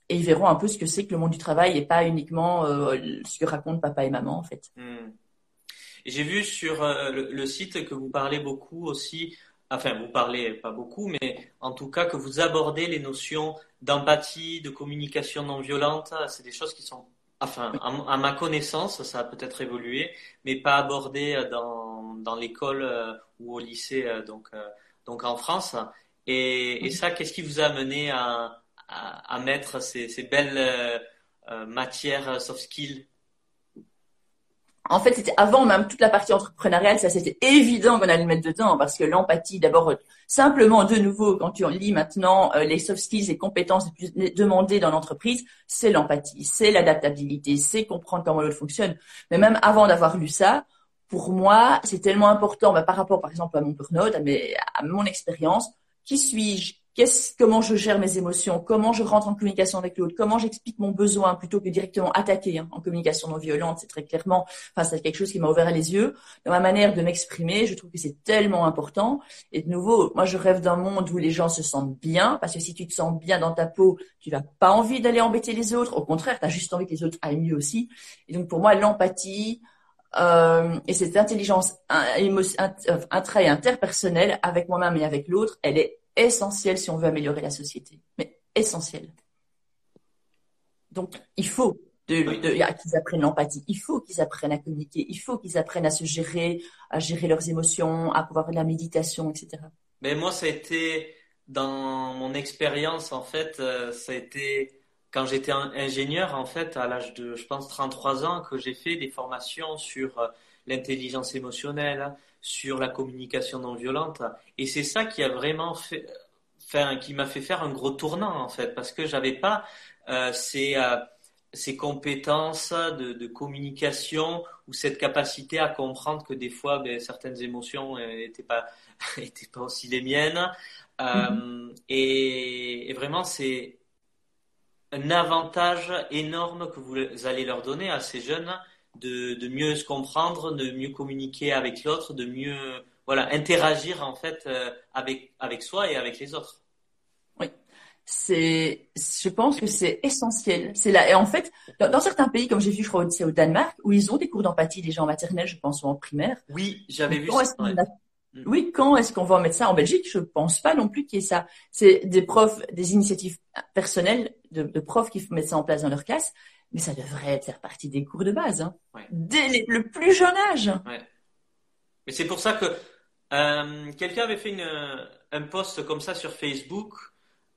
[0.10, 2.06] et ils verront un peu ce que c'est que le monde du travail et pas
[2.06, 4.70] uniquement euh, ce que racontent papa et maman en fait.
[4.76, 5.12] Mm.
[6.06, 9.38] J'ai vu sur euh, le, le, site que vous parlez beaucoup aussi
[9.72, 14.62] enfin vous parlez pas beaucoup, mais en tout cas que vous abordez les notions d'empathie,
[14.62, 17.06] de communication non violente, c'est des choses qui sont,
[17.40, 20.12] enfin à, ma connaissance, ça a peut-être évolué,
[20.46, 24.68] mais pas abordées dans, dans l'école euh, ou au lycée, euh, donc, euh,
[25.06, 25.76] donc en France.
[26.28, 31.02] Et, et ça, qu'est-ce qui vous a amené à, à, à mettre ces, ces belles
[31.68, 33.08] matières soft skills?
[34.92, 38.26] En fait, c'était avant même toute la partie entrepreneuriale, ça c'était évident qu'on allait le
[38.26, 39.94] mettre dedans parce que l'empathie, d'abord,
[40.28, 44.12] simplement de nouveau, quand tu en lis maintenant euh, les soft skills et compétences les
[44.12, 48.98] plus demandées dans l'entreprise, c'est l'empathie, c'est l'adaptabilité, c'est comprendre comment l'autre fonctionne.
[49.32, 50.66] Mais même avant d'avoir lu ça,
[51.08, 54.20] pour moi, c'est tellement important bah, par rapport, par exemple, à mon burn-out, à,
[54.80, 55.70] à mon expérience.
[56.04, 56.81] Qui suis-je?
[56.94, 60.78] Qu'est-ce, comment je gère mes émotions, comment je rentre en communication avec l'autre, comment j'explique
[60.78, 64.88] mon besoin plutôt que directement attaquer hein, en communication non violente, c'est très clairement, enfin
[64.88, 66.16] c'est quelque chose qui m'a ouvert les yeux.
[66.46, 69.22] Dans ma manière de m'exprimer, je trouve que c'est tellement important.
[69.54, 72.54] Et de nouveau, moi je rêve d'un monde où les gens se sentent bien, parce
[72.54, 75.54] que si tu te sens bien dans ta peau, tu n'as pas envie d'aller embêter
[75.54, 75.96] les autres.
[75.96, 77.90] Au contraire, tu as juste envie que les autres aillent mieux aussi.
[78.28, 79.62] Et donc pour moi, l'empathie,
[80.20, 82.04] euh, et cette intelligence, un,
[82.58, 82.72] un,
[83.12, 87.42] un, trait interpersonnel avec moi-même et avec l'autre, elle est essentiel si on veut améliorer
[87.42, 88.00] la société.
[88.18, 89.10] Mais essentiel.
[90.92, 93.64] Donc, il faut qu'ils apprennent l'empathie.
[93.68, 95.06] Il faut qu'ils apprennent à communiquer.
[95.08, 98.64] Il faut qu'ils apprennent à se gérer, à gérer leurs émotions, à pouvoir de la
[98.64, 99.64] méditation, etc.
[100.02, 101.16] Mais moi, ça a été
[101.48, 104.72] dans mon expérience, en fait, euh, ça a été
[105.12, 108.96] quand j'étais ingénieur, en fait, à l'âge de, je pense, 33 ans, que j'ai fait
[108.96, 110.28] des formations sur euh,
[110.68, 114.22] l'intelligence émotionnelle, sur la communication non violente.
[114.58, 116.08] Et c'est ça qui a vraiment fait,
[117.00, 119.66] qui m'a fait faire un gros tournant en fait, parce que j'avais pas
[120.10, 120.98] euh, ces, euh,
[121.54, 127.42] ces compétences de, de, communication ou cette capacité à comprendre que des fois, ben, certaines
[127.42, 128.66] émotions n'étaient pas
[129.18, 130.52] étaient pas aussi les miennes.
[131.00, 131.76] Euh, mm-hmm.
[131.90, 133.78] et, et, vraiment, c'est
[134.92, 138.54] un avantage énorme que vous allez leur donner à ces jeunes
[139.00, 144.44] de, mieux se comprendre, de mieux communiquer avec l'autre, de mieux voilà interagir en fait
[144.46, 146.62] euh, avec avec soi et avec les autres.
[147.40, 147.48] Oui,
[148.06, 150.72] c'est je pense que c'est essentiel.
[150.76, 153.76] C'est là et en fait dans, certains pays comme j'ai vu je crois au Danemark
[153.84, 156.38] où ils ont des cours d'empathie déjà en maternelle je pense ou en primaire.
[156.50, 157.56] Oui, j'avais vu ça.
[158.46, 160.08] Oui, quand est-ce qu'on va mettre ça en Belgique?
[160.10, 161.48] Je pense pas non plus qu'il y ait ça.
[161.70, 163.38] C'est des profs, des initiatives
[163.74, 166.34] personnelles de, de profs qui mettent ça en place dans leur classe
[166.72, 168.76] mais ça devrait faire partie des cours de base, hein.
[169.12, 170.72] dès le plus jeune âge.
[170.86, 171.02] Ouais.
[172.08, 172.66] Mais c'est pour ça que
[173.34, 176.94] euh, quelqu'un avait fait une, un post comme ça sur Facebook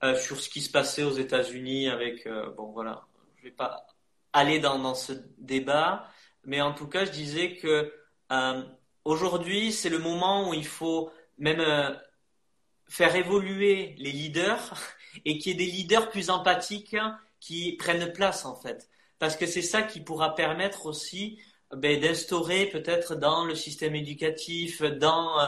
[0.02, 3.06] euh, sur ce qui se passait aux États-Unis avec euh, bon voilà,
[3.36, 3.86] je vais pas
[4.32, 6.08] aller dans, dans ce débat,
[6.44, 7.92] mais en tout cas je disais que
[8.32, 8.62] euh,
[9.04, 11.94] aujourd'hui c'est le moment où il faut même euh,
[12.88, 14.74] faire évoluer les leaders
[15.24, 16.96] et qu'il y ait des leaders plus empathiques
[17.40, 18.88] qui prennent place en fait
[19.18, 21.38] parce que c'est ça qui pourra permettre aussi
[21.76, 25.46] ben, d'instaurer peut-être dans le système éducatif, dans euh,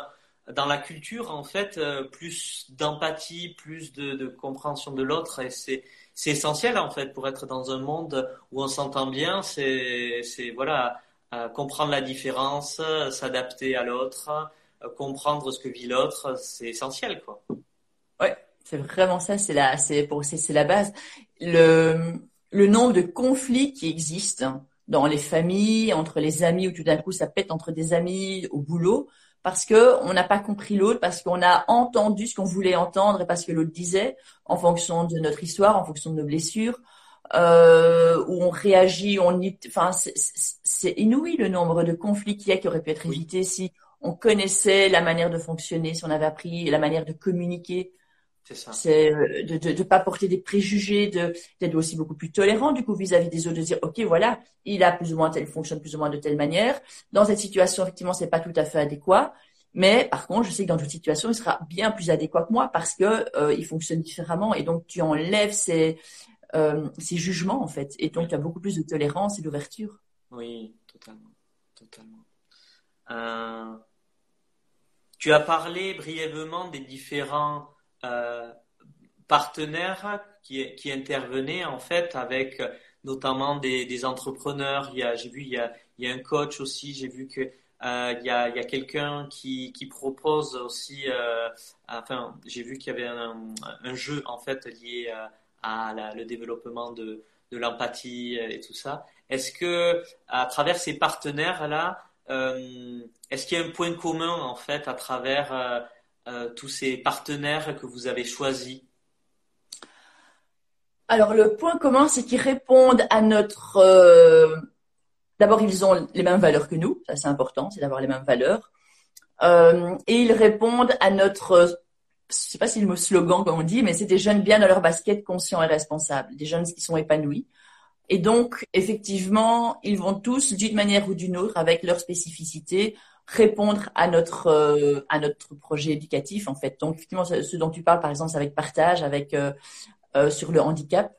[0.53, 5.85] dans la culture en fait euh, plus d'empathie, plus de, compréhension de l'autre et c'est
[6.25, 9.43] essentiel en fait pour être dans un monde où on s'entend bien.
[9.43, 10.23] C'est
[10.55, 11.01] voilà
[11.35, 14.31] euh, comprendre la différence, s'adapter à l'autre,
[14.97, 17.43] comprendre ce que vit l'autre, c'est essentiel quoi.
[18.21, 19.39] Ouais, c'est vraiment ça.
[19.39, 20.93] C'est la c'est pour c'est la base.
[21.41, 22.15] Le
[22.51, 26.97] le nombre de conflits qui existent dans les familles, entre les amis, où tout d'un
[26.97, 29.09] coup ça pète entre des amis au boulot,
[29.43, 33.21] parce que on n'a pas compris l'autre, parce qu'on a entendu ce qu'on voulait entendre
[33.23, 36.81] et parce que l'autre disait, en fonction de notre histoire, en fonction de nos blessures,
[37.35, 42.59] euh, où on réagit, on enfin c'est inouï le nombre de conflits qu'il y a
[42.59, 46.27] qui auraient pu être évités si on connaissait la manière de fonctionner, si on avait
[46.27, 47.93] appris la manière de communiquer.
[48.55, 52.85] C'est euh, de ne pas porter des préjugés, de d'être aussi beaucoup plus tolérant du
[52.85, 55.81] coup vis-à-vis des autres, de dire ok voilà, il a plus ou moins tel fonctionne
[55.81, 56.81] plus ou moins de telle manière.
[57.11, 59.35] Dans cette situation effectivement c'est pas tout à fait adéquat,
[59.75, 62.53] mais par contre je sais que dans d'autres situations il sera bien plus adéquat que
[62.53, 64.55] moi parce que euh, il fonctionne différemment.
[64.55, 65.99] Et donc tu enlèves ces
[66.55, 70.01] euh, ces jugements en fait et donc tu as beaucoup plus de tolérance et d'ouverture.
[70.31, 71.33] Oui, totalement,
[71.75, 72.25] totalement.
[73.11, 73.77] Euh,
[75.19, 77.69] tu as parlé brièvement des différents
[78.05, 78.53] euh,
[79.29, 82.61] partenaires qui, qui intervenaient en fait avec
[83.07, 84.93] notamment des, des entrepreneurs.
[85.17, 86.93] J'ai vu, il y a, il y a un coach aussi.
[86.93, 87.41] J'ai vu que
[87.85, 91.05] euh, il y a, a quelqu'un qui, qui propose aussi.
[91.09, 91.49] Euh,
[91.89, 95.13] enfin, j'ai vu qu'il y avait un, un, jeu en fait lié
[96.15, 99.07] le développement de, de l'empathie et tout ça.
[99.29, 103.01] Est-ce que à travers ces partenaires là, euh,
[103.31, 105.53] est-ce qu'il y a un point commun en fait à travers
[106.29, 108.83] euh, tous ces partenaires que vous avez choisis?
[111.09, 113.77] Alors le point commun, c'est qu'ils répondent à notre...
[113.77, 114.57] Euh,
[115.39, 118.25] d'abord, ils ont les mêmes valeurs que nous, ça c'est important, c'est d'avoir les mêmes
[118.25, 118.73] valeurs.
[119.43, 121.81] Euh, et ils répondent à notre...
[122.31, 124.59] Je sais pas si le mot slogan comme on dit, mais c'est des jeunes bien
[124.59, 127.47] dans leur basket, conscients et responsables, des jeunes qui sont épanouis.
[128.09, 132.97] Et donc, effectivement, ils vont tous, d'une manière ou d'une autre, avec leur spécificité,
[133.27, 136.79] répondre à notre euh, à notre projet éducatif en fait.
[136.81, 139.53] Donc effectivement, ce dont tu parles par exemple, c'est avec partage, avec euh,
[140.17, 141.13] euh, sur le handicap.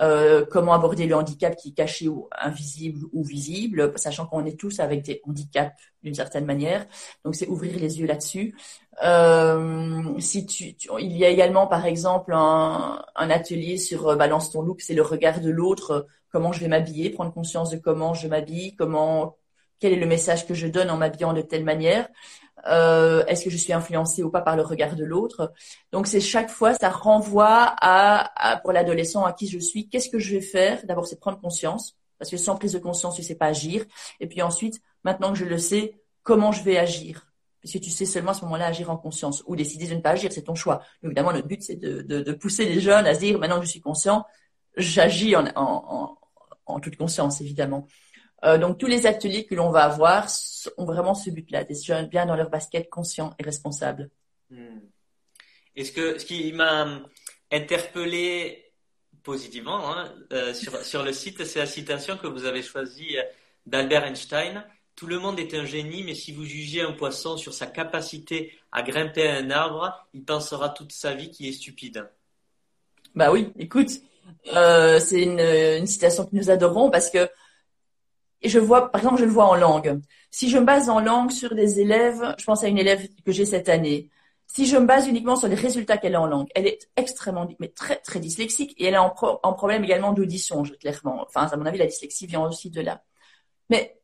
[0.00, 4.58] Euh, comment aborder le handicap qui est caché ou invisible ou visible, sachant qu'on est
[4.58, 6.86] tous avec des handicaps d'une certaine manière.
[7.24, 8.56] Donc c'est ouvrir les yeux là-dessus.
[9.02, 14.62] Euh, si tu, il y a également par exemple un, un atelier sur balance ton
[14.62, 18.26] look, c'est le regard de l'autre, comment je vais m'habiller, prendre conscience de comment je
[18.26, 19.36] m'habille, comment
[19.80, 22.08] quel est le message que je donne en m'habillant de telle manière
[22.66, 25.52] euh, Est-ce que je suis influencée ou pas par le regard de l'autre?
[25.92, 29.88] Donc c'est chaque fois, ça renvoie à, pour l'adolescent à qui je suis.
[29.88, 30.84] Qu'est-ce que je vais faire?
[30.86, 33.84] D'abord, c'est prendre conscience, parce que sans prise de conscience, tu sais pas agir.
[34.20, 37.26] Et puis ensuite, maintenant que je le sais, comment je vais agir?
[37.62, 40.00] Parce que tu sais seulement à ce moment-là agir en conscience ou décider de ne
[40.00, 40.82] pas agir, c'est ton choix.
[41.02, 43.66] évidemment, notre but, c'est de, de, de, pousser les jeunes à se dire, maintenant que
[43.66, 44.24] je suis conscient,
[44.76, 46.18] j'agis en, en,
[46.66, 47.86] en, toute conscience, évidemment.
[48.44, 50.26] Euh, donc tous les ateliers que l'on va avoir
[50.76, 54.10] ont vraiment ce but-là, des jeunes bien dans leur basket, conscients et responsables.
[54.50, 54.80] Hmm.
[55.76, 57.00] Est-ce que ce qui m'a
[57.52, 58.72] interpellé
[59.22, 63.22] positivement hein, euh, sur, sur le site, c'est la citation que vous avez choisie euh,
[63.66, 64.64] d'Albert Einstein.
[64.96, 68.58] Tout le monde est un génie, mais si vous jugez un poisson sur sa capacité
[68.72, 72.08] à grimper à un arbre, il pensera toute sa vie qu'il est stupide.
[73.14, 73.90] Bah oui, écoute,
[74.54, 77.30] euh, c'est une, une citation que nous adorons parce que
[78.42, 80.00] et je vois, par exemple, je le vois en langue.
[80.30, 83.32] Si je me base en langue sur des élèves, je pense à une élève que
[83.32, 84.10] j'ai cette année.
[84.46, 87.46] Si je me base uniquement sur les résultats qu'elle a en langue, elle est extrêmement,
[87.60, 91.24] mais très, très dyslexique et elle est en, problème également d'audition, clairement.
[91.26, 93.02] Enfin, à mon avis, la dyslexie vient aussi de là.
[93.68, 94.00] Mais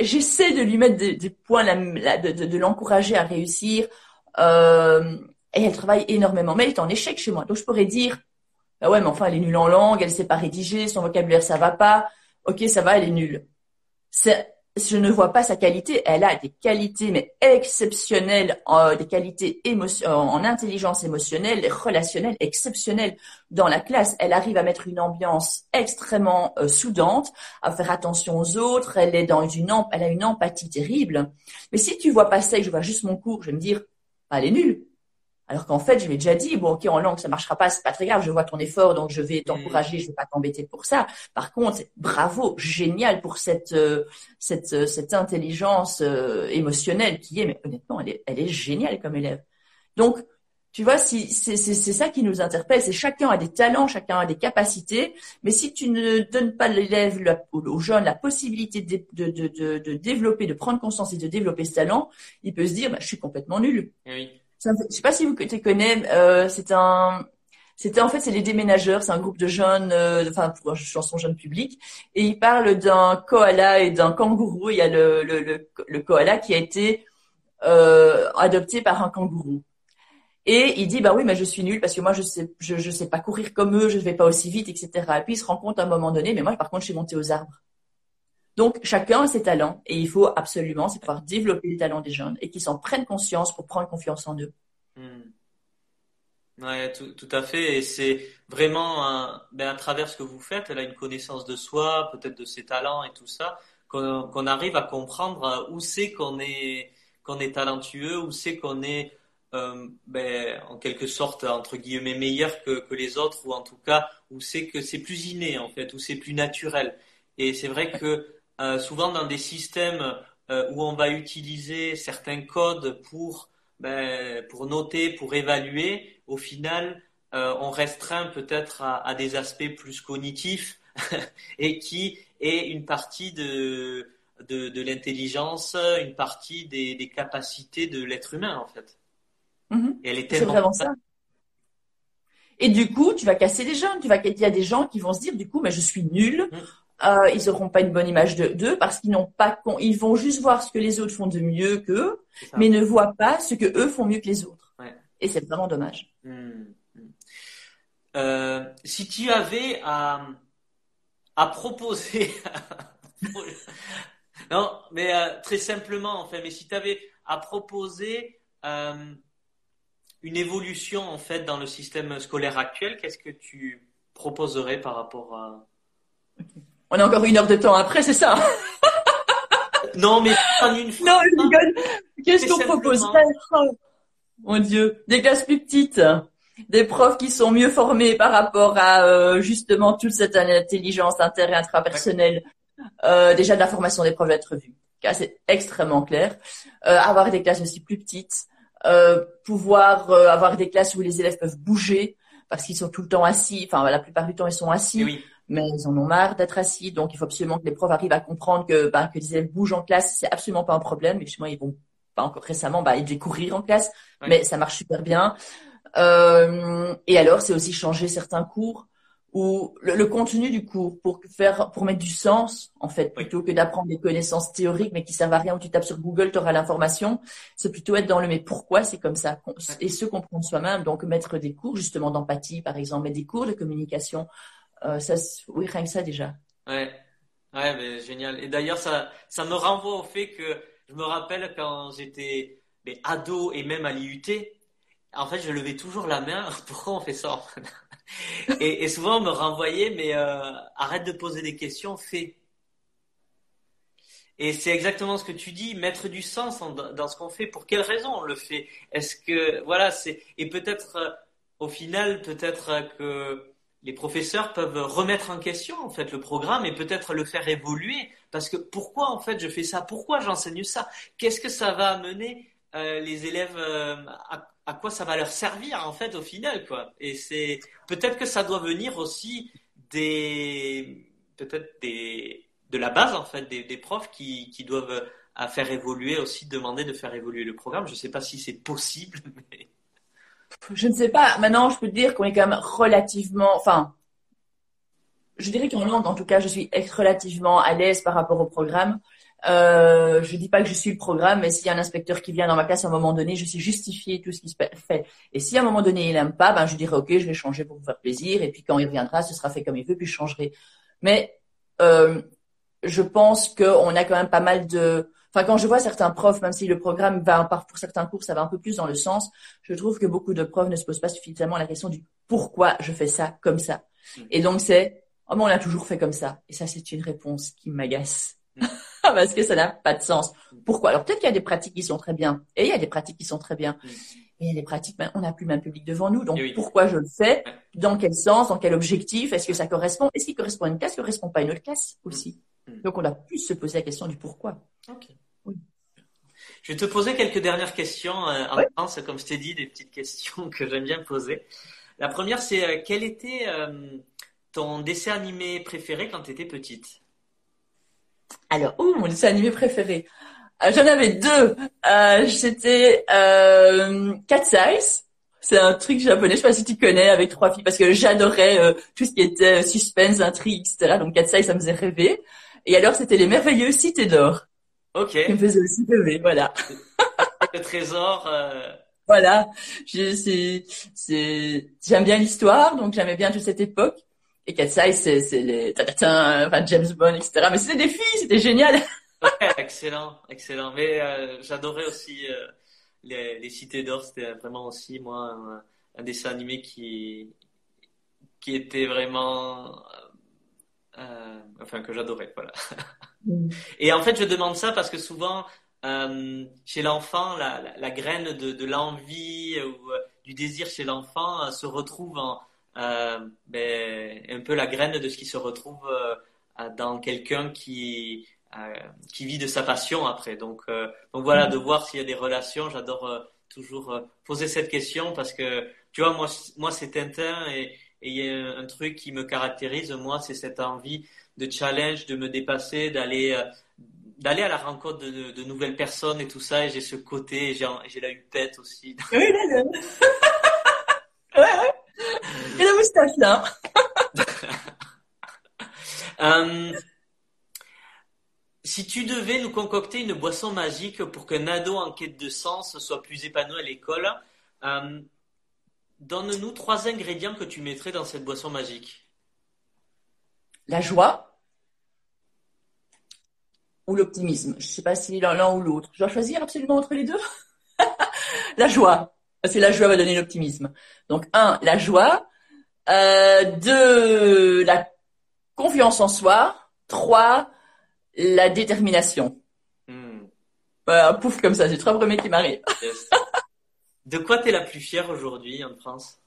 [0.00, 3.86] j'essaie de lui mettre des, points, de l'encourager à réussir.
[4.38, 5.18] Euh,
[5.54, 6.54] et elle travaille énormément.
[6.54, 7.44] Mais elle est en échec chez moi.
[7.44, 8.18] Donc je pourrais dire,
[8.80, 11.42] bah ouais, mais enfin, elle est nulle en langue, elle sait pas rédiger, son vocabulaire,
[11.42, 12.08] ça va pas.
[12.44, 13.46] Ok, ça va, elle est nulle
[14.76, 16.02] je ne vois pas sa qualité.
[16.06, 23.16] Elle a des qualités, mais exceptionnelles, euh, des qualités euh, en intelligence émotionnelle, relationnelle, exceptionnelles
[23.50, 24.16] dans la classe.
[24.18, 27.32] Elle arrive à mettre une ambiance extrêmement euh, soudante,
[27.62, 28.96] à faire attention aux autres.
[28.96, 31.32] Elle est dans une, elle a une empathie terrible.
[31.72, 33.56] Mais si tu vois pas ça et que je vois juste mon cours, je vais
[33.56, 33.82] me dire,
[34.30, 34.89] bah, elle est nulle.
[35.50, 37.82] Alors qu'en fait, je l'ai déjà dit, bon, ok, en langue, ça marchera pas, c'est
[37.82, 40.62] pas très grave, je vois ton effort, donc je vais t'encourager, je vais pas t'embêter
[40.62, 41.08] pour ça.
[41.34, 44.04] Par contre, bravo, génial pour cette euh,
[44.38, 49.00] cette euh, cette intelligence euh, émotionnelle qui est, mais honnêtement, elle est elle est géniale
[49.00, 49.42] comme élève.
[49.96, 50.24] Donc,
[50.70, 54.20] tu vois, si c'est c'est ça qui nous interpelle, c'est chacun a des talents, chacun
[54.20, 57.18] a des capacités, mais si tu ne donnes pas l'élève
[57.50, 61.64] aux jeunes la possibilité de de, de de développer, de prendre conscience et de développer
[61.64, 62.08] ce talent,
[62.44, 63.90] il peut se dire, bah, je suis complètement nul.
[64.06, 64.39] Oui.
[64.64, 67.26] Je sais pas si vous te connaissez, euh, c'est un,
[67.76, 71.16] c'était en fait c'est les déménageurs, c'est un groupe de jeunes, euh, enfin pour chanson
[71.18, 71.80] jeune public,
[72.14, 74.68] et ils parlent d'un koala et d'un kangourou.
[74.70, 77.06] Il y a le, le, le, le koala qui a été
[77.64, 79.62] euh, adopté par un kangourou.
[80.46, 82.76] Et il dit bah oui mais je suis nul parce que moi je sais je,
[82.76, 85.18] je sais pas courir comme eux, je ne vais pas aussi vite etc.
[85.20, 86.86] Et puis il se rend compte à un moment donné mais moi par contre je
[86.86, 87.60] suis monté aux arbres.
[88.60, 92.36] Donc, chacun a ses talents et il faut absolument, pouvoir développer les talents des jeunes
[92.42, 94.52] et qu'ils s'en prennent conscience pour prendre confiance en eux.
[94.96, 95.22] Hmm.
[96.60, 97.78] Ouais, tout, tout, à fait.
[97.78, 101.56] Et c'est vraiment ben, à travers ce que vous faites, elle a une connaissance de
[101.56, 103.58] soi, peut-être de ses talents et tout ça,
[103.88, 106.92] qu'on arrive à comprendre euh, où c'est qu'on est,
[107.22, 109.16] qu'on est talentueux, où c'est qu'on est,
[109.54, 113.78] euh, ben, en quelque sorte, entre guillemets, meilleur que, que les autres, ou en tout
[113.78, 116.98] cas, où c'est que c'est plus inné, en fait, où c'est plus naturel.
[117.38, 120.16] Et c'est vrai que euh, souvent dans des systèmes
[120.50, 123.48] euh, où on va utiliser certains codes pour,
[123.78, 127.02] ben, pour noter, pour évaluer, au final,
[127.32, 130.78] euh, on restreint peut-être à, des aspects plus cognitifs
[131.58, 134.10] et qui est une partie de,
[134.48, 138.98] de, l'intelligence, une partie des, capacités de l'être humain en fait.
[139.70, 139.96] Mm-hmm.
[140.04, 140.92] Et elle est tellement vraiment ça.
[142.58, 143.98] Et du coup, tu vas casser les gens.
[144.02, 145.80] Tu vas, il y a des gens qui vont se dire, du coup, mais je
[145.80, 146.50] suis nul.
[147.02, 150.42] Euh, ils n'auront pas une bonne image d'eux parce qu'ils n'ont pas, ils vont juste
[150.42, 152.24] voir ce que les autres font de mieux qu'eux,
[152.56, 154.74] mais ne voient pas ce que eux font mieux que les autres.
[154.78, 154.94] Ouais.
[155.20, 156.14] Et c'est vraiment dommage.
[156.24, 157.08] Hmm, hmm.
[158.16, 160.26] Euh, si tu avais à,
[161.36, 162.30] à proposer,
[164.50, 171.00] non, mais euh, très simplement en fait, mais si tu avais à proposer une évolution
[171.00, 175.69] en fait dans le système scolaire actuel, qu'est-ce que tu proposerais par rapport à
[176.90, 178.36] on a encore une heure de temps après, c'est ça
[179.96, 181.22] Non, mais pas une fois.
[181.36, 181.50] Non,
[182.24, 183.04] Qu'est-ce qu'on propose
[184.42, 186.00] Mon Dieu, des classes plus petites.
[186.68, 191.46] des profs qui sont mieux formés par rapport à euh, justement toute cette intelligence inter
[191.48, 192.42] et intrapersonnelle.
[193.04, 194.74] Euh, déjà de la formation des profs doit être vue.
[195.14, 196.36] C'est extrêmement clair.
[196.86, 198.44] Euh, avoir des classes aussi plus petites,
[198.86, 202.16] euh, pouvoir euh, avoir des classes où les élèves peuvent bouger
[202.48, 203.68] parce qu'ils sont tout le temps assis.
[203.70, 205.04] Enfin, la plupart du temps, ils sont assis.
[205.04, 205.24] Oui.
[205.50, 208.12] Mais ils en ont marre d'être assis, donc il faut absolument que les profs arrivent
[208.12, 211.18] à comprendre que, bah, que les élèves bougent en classe, c'est absolument pas un problème.
[211.18, 211.76] Mais chez moi, ils vont
[212.14, 213.90] pas encore récemment, bah, ils devaient courir en classe,
[214.26, 215.36] mais ça marche super bien.
[215.96, 218.86] Euh, et alors, c'est aussi changer certains cours
[219.32, 223.42] ou le, le contenu du cours pour faire, pour mettre du sens, en fait, plutôt
[223.42, 226.32] que d'apprendre des connaissances théoriques mais qui servent à rien où tu tapes sur Google,
[226.32, 227.20] tu auras l'information.
[227.56, 229.38] C'est plutôt être dans le mais pourquoi c'est comme ça
[229.80, 230.82] et se comprendre soi-même.
[230.82, 234.26] Donc, mettre des cours, justement, d'empathie, par exemple, mettre des cours de communication.
[234.84, 234.98] Euh,
[235.48, 236.34] oui, rien que ça, déjà.
[236.66, 236.90] Ouais,
[237.54, 238.42] ouais, mais génial.
[238.42, 242.60] Et d'ailleurs, ça, ça me renvoie au fait que je me rappelle quand j'étais
[243.04, 244.22] ado et même à l'IUT,
[245.12, 246.48] en fait, je levais toujours la main.
[246.66, 247.42] Pourquoi on fait ça?
[248.60, 252.36] Et, souvent, on me renvoyait, mais euh, arrête de poser des questions, fais.
[254.38, 257.46] Et c'est exactement ce que tu dis, mettre du sens en- dans ce qu'on fait.
[257.46, 258.68] Pour quelle raison on le fait?
[258.92, 261.10] Est-ce que, voilà, c'est, et peut-être, euh,
[261.58, 263.49] au final, peut-être que
[263.82, 268.10] les professeurs peuvent remettre en question, en fait, le programme et peut-être le faire évoluer.
[268.30, 269.80] Parce que pourquoi, en fait, je fais ça?
[269.82, 270.88] Pourquoi j'enseigne ça?
[271.16, 273.96] Qu'est-ce que ça va amener, euh, les élèves, euh,
[274.66, 276.92] à, quoi ça va leur servir, en fait, au final, quoi?
[277.00, 279.50] Et c'est, peut-être que ça doit venir aussi
[279.90, 285.48] des, peut-être des, de la base, en fait, des, profs qui, qui doivent euh, à
[285.48, 287.88] faire évoluer aussi, demander de faire évoluer le programme.
[287.88, 289.20] Je sais pas si c'est possible,
[290.74, 291.38] Je ne sais pas.
[291.38, 293.94] Maintenant, je peux te dire qu'on est quand même relativement, enfin,
[295.38, 298.46] je dirais qu'en langue, en tout cas, je suis relativement à l'aise par rapport au
[298.46, 299.00] programme.
[299.48, 302.20] Euh, je dis pas que je suis le programme, mais s'il y a un inspecteur
[302.20, 304.50] qui vient dans ma classe à un moment donné, je sais justifier tout ce qui
[304.50, 305.06] se fait.
[305.32, 307.34] Et si à un moment donné il aime pas, ben je dirais ok, je vais
[307.34, 308.42] changer pour vous faire plaisir.
[308.42, 310.52] Et puis quand il reviendra, ce sera fait comme il veut, puis je changerai.
[311.00, 311.38] Mais
[311.80, 312.20] euh,
[312.82, 315.10] je pense qu'on a quand même pas mal de.
[315.32, 318.24] Enfin, quand je vois certains profs, même si le programme va par- pour certains cours,
[318.24, 319.30] ça va un peu plus dans le sens,
[319.62, 322.76] je trouve que beaucoup de profs ne se posent pas suffisamment la question du pourquoi
[322.80, 323.84] je fais ça comme ça.
[324.16, 324.22] Mm.
[324.30, 326.40] Et donc c'est oh mais on l'a toujours fait comme ça.
[326.48, 328.66] Et ça c'est une réponse qui m'agace Mm.
[329.02, 330.32] parce que ça n'a pas de sens.
[330.64, 330.90] Pourquoi?
[330.90, 332.78] Alors peut-être qu'il y a des pratiques qui sont très bien et il y a
[332.78, 333.76] des pratiques qui sont très bien.
[333.82, 333.88] Mm.
[334.42, 336.24] Et il y a des pratiques, ben, on n'a plus le même public devant nous.
[336.24, 336.54] Donc oui.
[336.54, 337.44] pourquoi je le fais?
[337.74, 338.48] Dans quel sens?
[338.48, 339.34] Dans quel objectif?
[339.34, 340.08] Est-ce que ça correspond?
[340.14, 340.96] Est-ce qu'il correspond à une classe?
[340.96, 342.40] Correspond pas à une autre classe aussi?
[342.66, 342.80] Mm.
[342.82, 344.58] Donc on a plus se poser la question du pourquoi.
[344.90, 345.06] Ok.
[345.44, 345.54] Oui.
[346.62, 348.66] Je vais te poser quelques dernières questions euh, en Ouais.
[348.76, 351.46] France, comme je t'ai dit, des petites questions que j'aime bien poser.
[351.98, 353.98] La première, c'est euh, quel était euh,
[354.52, 357.00] ton dessin animé préféré quand tu étais petite?
[358.48, 360.06] Alors, oh, mon dessin animé préféré.
[360.62, 361.56] Euh, J'en avais deux.
[361.86, 365.04] Euh, C'était euh, Cat Size.
[365.42, 367.92] C'est un truc japonais, je sais pas si tu connais, avec trois filles, parce que
[367.92, 370.98] j'adorais euh, tout ce qui était euh, suspense, intrigue, etc.
[370.98, 372.20] Donc Cat Size, ça me faisait rêver.
[372.66, 374.46] Et alors, c'était les merveilleux cités d'or,
[374.94, 375.10] Ok.
[375.24, 376.18] qui me faisaient aussi rêver.
[376.18, 376.52] Voilà.
[377.54, 378.26] Le trésor.
[378.26, 378.72] euh,
[379.06, 379.48] Voilà.
[379.86, 380.64] Je, c'est,
[380.94, 383.98] c'est, j'aime bien l'histoire, donc j'aimais bien toute cette époque.
[384.46, 387.48] Et Size, c'est, c'est les, tatatin, enfin, James Bond, etc.
[387.50, 388.80] Mais c'était des filles, c'était génial.
[389.22, 390.72] Ouais, excellent, excellent.
[390.74, 392.46] Mais euh, j'adorais aussi euh,
[393.04, 394.02] les, les Cités d'Or.
[394.04, 395.62] C'était vraiment aussi moi un,
[395.98, 397.30] un dessin animé qui
[398.40, 399.82] qui était vraiment
[400.98, 402.32] euh, enfin que j'adorais.
[402.34, 402.52] Voilà.
[403.78, 405.44] Et en fait, je demande ça parce que souvent,
[405.84, 410.84] euh, chez l'enfant, la, la, la graine de, de l'envie ou euh, du désir chez
[410.84, 412.40] l'enfant euh, se retrouve en
[413.46, 415.86] ben, un peu la graine de ce qui se retrouve
[416.78, 418.26] dans quelqu'un qui
[419.12, 420.36] qui vit de sa passion après.
[420.36, 420.62] Donc,
[421.12, 422.70] donc voilà, de voir s'il y a des relations.
[422.70, 428.10] J'adore toujours poser cette question parce que tu vois, moi, moi c'est Tintin et et
[428.10, 431.06] il y a un truc qui me caractérise, moi, c'est cette envie
[431.36, 433.44] de challenge, de me dépasser, d'aller euh,
[434.18, 436.66] d'aller à la rencontre de, nouvelles personnes et tout ça.
[436.66, 438.96] Et j'ai ce côté, j'ai j'ai la hupette aussi.
[439.12, 439.62] Oui, là, là.
[441.36, 441.72] ouais, ouais.
[442.58, 443.44] Et la moustache, là.
[446.22, 446.72] Euh,
[448.62, 452.78] si tu devais nous concocter une boisson magique pour qu'un ado en quête de sens
[452.78, 454.06] soit plus épanoui à l'école,
[454.64, 455.00] euh,
[456.00, 459.09] donne-nous trois ingrédients que tu mettrais dans cette boisson magique.
[460.70, 461.26] La joie
[463.88, 464.54] ou l'optimisme.
[464.58, 465.90] Je sais pas si l'un ou l'autre.
[465.92, 467.18] Je dois choisir absolument entre les deux.
[468.56, 469.16] la joie.
[469.42, 470.72] Parce que la joie va donner l'optimisme.
[471.08, 472.28] Donc, un, la joie.
[472.88, 474.88] Euh, deux, la
[475.56, 476.54] confiance en soi.
[476.86, 477.50] Trois,
[478.16, 479.40] la détermination.
[479.88, 480.20] Hmm,
[480.86, 482.62] Voilà, pouf, comme ça, j'ai trois premiers qui m'arrivent.
[482.82, 483.08] yes.
[484.06, 486.20] De quoi t'es la plus fière aujourd'hui en France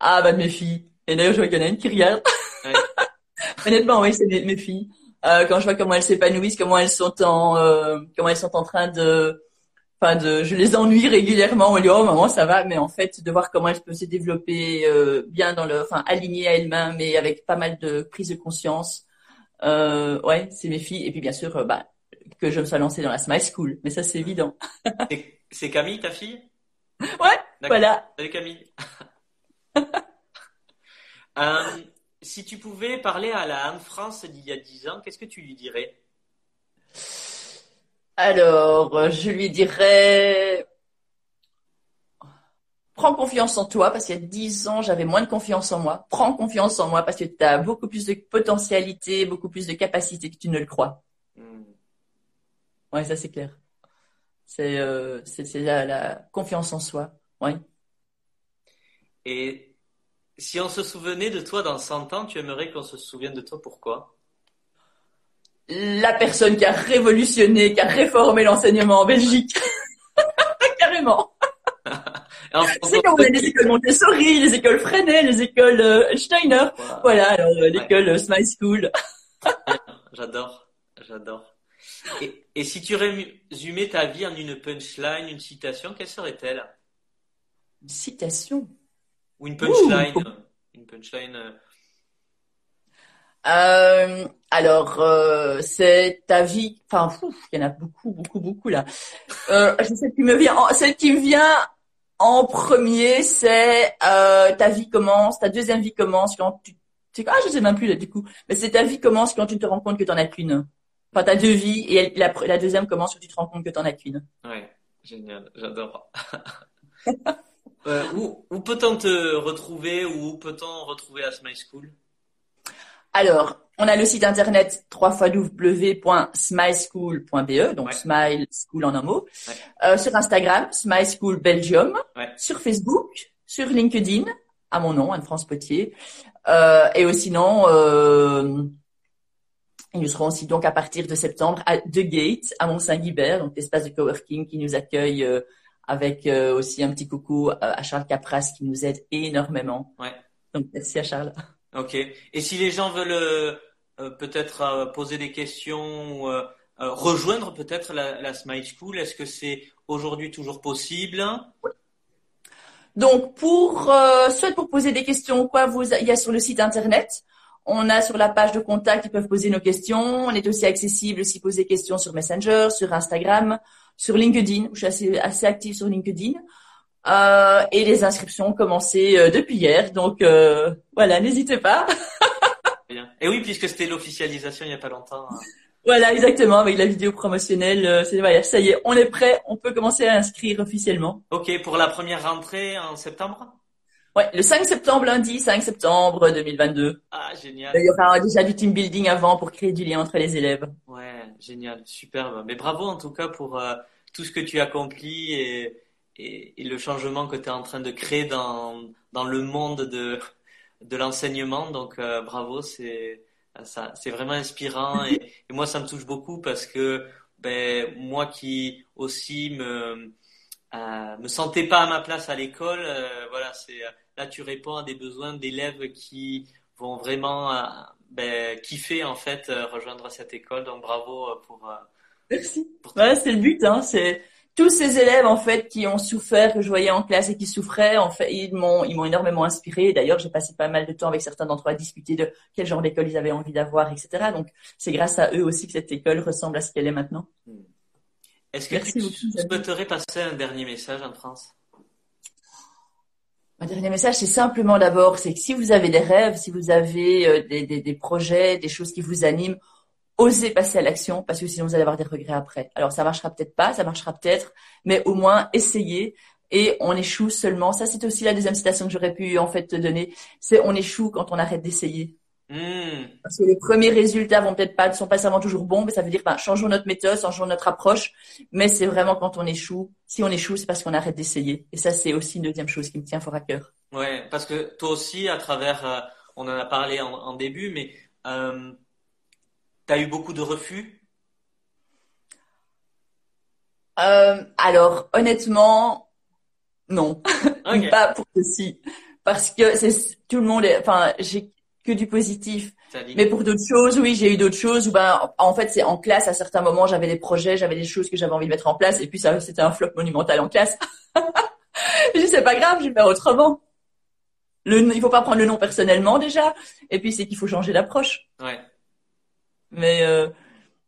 [0.00, 0.84] Ah bah de mes filles.
[1.06, 2.22] Et d'ailleurs je vois qu'il y en a une qui regarde.
[3.66, 4.88] Honnêtement oui c'est mes, mes filles.
[5.24, 8.54] Euh, quand je vois comment elles s'épanouissent, comment elles sont en euh, comment elles sont
[8.56, 9.42] en train de
[10.00, 11.72] enfin de je les ennuie régulièrement.
[11.72, 12.64] On dit oh maman ça va.
[12.64, 16.02] Mais en fait de voir comment elles peuvent se développer euh, bien dans le enfin
[16.06, 19.06] alignées à elles-mêmes mais avec pas mal de prise de conscience
[19.62, 21.06] euh, ouais c'est mes filles.
[21.06, 21.86] Et puis bien sûr euh, bah
[22.40, 23.78] que je me sois lancée dans la Smile School.
[23.84, 24.56] Mais ça c'est évident.
[25.50, 26.40] C'est Camille ta fille?
[27.00, 27.38] Ouais
[27.68, 28.10] voilà.
[28.18, 28.72] Salut Camille.
[31.38, 31.62] Euh,
[32.22, 35.42] si tu pouvais parler à la Anne-France d'il y a dix ans, qu'est-ce que tu
[35.42, 36.00] lui dirais?
[38.16, 40.66] Alors, je lui dirais...
[42.94, 45.80] Prends confiance en toi, parce qu'il y a dix ans, j'avais moins de confiance en
[45.80, 46.06] moi.
[46.10, 49.72] Prends confiance en moi, parce que tu as beaucoup plus de potentialité, beaucoup plus de
[49.72, 51.02] capacité que tu ne le crois.
[51.34, 51.64] Hmm.
[52.92, 53.58] Ouais, ça c'est clair.
[54.44, 55.22] C'est euh,
[55.54, 57.18] la, la confiance en soi.
[57.40, 57.56] Ouais.
[59.24, 59.71] Et
[60.42, 63.40] si on se souvenait de toi dans 100 ans, tu aimerais qu'on se souvienne de
[63.40, 64.16] toi pourquoi?
[65.68, 69.56] La personne qui a révolutionné, qui a réformé l'enseignement en Belgique.
[70.78, 71.32] Carrément.
[72.82, 76.66] C'est comme on a les écoles Montessori, les écoles Freinet, les écoles euh, Steiner.
[77.02, 78.90] Voilà, alors euh, l'école euh, Smile School.
[80.12, 80.68] j'adore,
[81.00, 81.54] j'adore.
[82.20, 86.64] Et, et, si tu résumais ta vie en une punchline, une citation, quelle serait-elle?
[87.80, 88.68] Une citation?
[89.42, 90.14] Ou une punchline.
[90.74, 91.34] Une punchline.
[91.34, 91.50] Euh.
[93.44, 96.80] Euh, alors, euh, c'est ta vie.
[96.90, 97.12] Enfin,
[97.52, 98.84] il y en a beaucoup, beaucoup, beaucoup là.
[99.50, 101.56] Euh, celle qui me vient, celle qui vient
[102.20, 106.76] en premier, c'est ta vie commence, ta deuxième vie commence quand tu.
[107.26, 108.24] Ah, je sais même plus là du coup.
[108.48, 110.66] Mais c'est ta vie commence quand tu te rends compte que tu n'en as qu'une.
[111.12, 113.70] Enfin, t'as deux vies et la, la deuxième commence quand tu te rends compte que
[113.70, 114.24] tu n'en as qu'une.
[114.44, 114.70] Ouais,
[115.02, 116.10] génial, j'adore.
[117.86, 121.90] Euh, où, où peut-on te retrouver ou où peut-on retrouver à Smile School?
[123.12, 129.26] Alors, on a le site internet www.smileschool.be, donc Smile School en un mot.
[129.82, 131.98] Euh, sur Instagram, Smile School Belgium.
[132.36, 134.26] Sur Facebook, sur LinkedIn,
[134.70, 135.94] à mon nom, Anne-France Potier.
[136.48, 138.64] Euh, et sinon, euh,
[139.94, 143.84] nous serons aussi donc à partir de septembre à The Gate, à Mont-Saint-Guibert, donc l'espace
[143.84, 145.40] de coworking qui nous accueille euh,
[145.92, 149.94] avec euh, aussi un petit coucou euh, à Charles Capras qui nous aide énormément.
[149.98, 150.14] Ouais.
[150.54, 151.34] Donc merci à Charles.
[151.76, 151.94] Ok.
[151.94, 156.30] Et si les gens veulent euh, peut-être poser des questions, ou,
[156.78, 161.22] rejoindre peut-être la, la, Smile School, est-ce que c'est aujourd'hui toujours possible?
[162.96, 163.92] Donc pour
[164.30, 167.22] soit pour poser des questions, quoi, vous il y a sur le site internet.
[167.66, 170.26] On a sur la page de contact, ils peuvent poser nos questions.
[170.26, 173.58] On est aussi accessible si poser des questions sur Messenger, sur Instagram
[174.02, 174.70] sur LinkedIn.
[174.72, 176.32] Je suis assez, assez active sur LinkedIn.
[177.06, 179.92] Euh, et les inscriptions ont commencé euh, depuis hier.
[179.92, 181.86] Donc euh, voilà, n'hésitez pas.
[183.20, 185.28] et oui, puisque c'était l'officialisation il n'y a pas longtemps.
[185.30, 185.38] Hein.
[185.84, 188.04] Voilà, exactement, avec la vidéo promotionnelle.
[188.04, 191.22] C'est voilà, ça y est, on est prêt, on peut commencer à inscrire officiellement.
[191.30, 193.52] Ok, pour la première rentrée en septembre?
[194.14, 197.02] Ouais, le 5 septembre, lundi 5 septembre 2022.
[197.10, 197.72] Ah, génial.
[197.76, 200.68] Il y aura déjà du team building avant pour créer du lien entre les élèves.
[200.86, 202.44] Ouais, génial, superbe.
[202.46, 203.60] Mais bravo en tout cas pour
[204.12, 205.78] tout ce que tu accomplis et,
[206.58, 208.82] le changement que tu es en train de créer dans,
[209.14, 210.20] le monde de,
[210.96, 211.70] l'enseignement.
[211.70, 213.24] Donc euh, bravo, c'est
[213.94, 217.06] c'est vraiment inspirant et, et, moi ça me touche beaucoup parce que
[217.38, 220.14] ben moi qui aussi me
[220.74, 223.80] euh, me sentais pas à ma place à l'école, euh, voilà, c'est
[224.16, 226.48] là tu réponds à des besoins d'élèves qui
[226.78, 227.52] vont vraiment
[228.10, 230.64] ben, kiffer en fait rejoindre cette école.
[230.64, 231.70] Donc bravo pour
[232.32, 232.66] Merci.
[232.94, 233.62] Voilà, c'est le but.
[233.62, 233.82] Hein.
[233.82, 234.22] C'est
[234.54, 237.46] tous ces élèves en fait qui ont souffert, que je voyais en classe et qui
[237.46, 239.92] souffraient, en fait, ils m'ont ils m'ont énormément inspiré.
[239.92, 242.66] D'ailleurs, j'ai passé pas mal de temps avec certains d'entre eux à discuter de quel
[242.66, 244.30] genre d'école ils avaient envie d'avoir, etc.
[244.32, 247.26] Donc, c'est grâce à eux aussi que cette école ressemble à ce qu'elle est maintenant.
[247.46, 247.62] Hmm.
[248.52, 251.52] Est-ce que tu souhaiterais passer un dernier message en France?
[253.60, 256.70] Un dernier message, c'est simplement d'abord, c'est que si vous avez des rêves, si vous
[256.70, 259.56] avez euh, des, des, des projets, des choses qui vous animent,
[260.22, 262.70] osez passer à l'action parce que sinon vous allez avoir des regrets après.
[262.74, 264.52] Alors ça marchera peut-être pas, ça marchera peut-être,
[264.84, 266.14] mais au moins essayez
[266.50, 267.72] et on échoue seulement.
[267.72, 270.14] Ça c'est aussi la deuxième citation que j'aurais pu en fait te donner.
[270.40, 272.16] C'est on échoue quand on arrête d'essayer.
[272.52, 273.06] Hmm.
[273.22, 276.02] Parce que les premiers résultats vont peut-être pas, sont pas seulement toujours bons, mais ça
[276.02, 278.12] veut dire, ben, changeons notre méthode, changeons notre approche.
[278.52, 279.90] Mais c'est vraiment quand on échoue.
[280.06, 281.66] Si on échoue, c'est parce qu'on arrête d'essayer.
[281.72, 283.72] Et ça, c'est aussi une deuxième chose qui me tient fort à cœur.
[283.92, 286.00] Ouais, parce que toi aussi, à travers, euh,
[286.36, 287.94] on en a parlé en, en début, mais
[288.26, 288.72] euh,
[289.92, 291.02] tu as eu beaucoup de refus?
[293.98, 296.08] Euh, Alors, honnêtement,
[296.88, 297.22] Non,
[297.90, 298.80] pas pour ceci,
[299.24, 300.64] parce que c'est tout le monde.
[300.64, 301.52] Est, enfin, j'ai
[301.84, 302.72] que du positif.
[303.16, 305.96] Mais pour d'autres choses, oui, j'ai eu d'autres choses où ben, en fait, c'est en
[305.96, 308.66] classe, à certains moments, j'avais des projets, j'avais des choses que j'avais envie de mettre
[308.66, 310.76] en place, et puis ça, c'était un flop monumental en classe.
[312.14, 313.60] je dis, c'est pas grave, je vais faire autrement.
[314.64, 316.54] Le, il faut pas prendre le nom personnellement déjà,
[316.90, 318.28] et puis c'est qu'il faut changer d'approche.
[318.40, 318.60] Ouais.
[319.72, 320.28] Mais euh,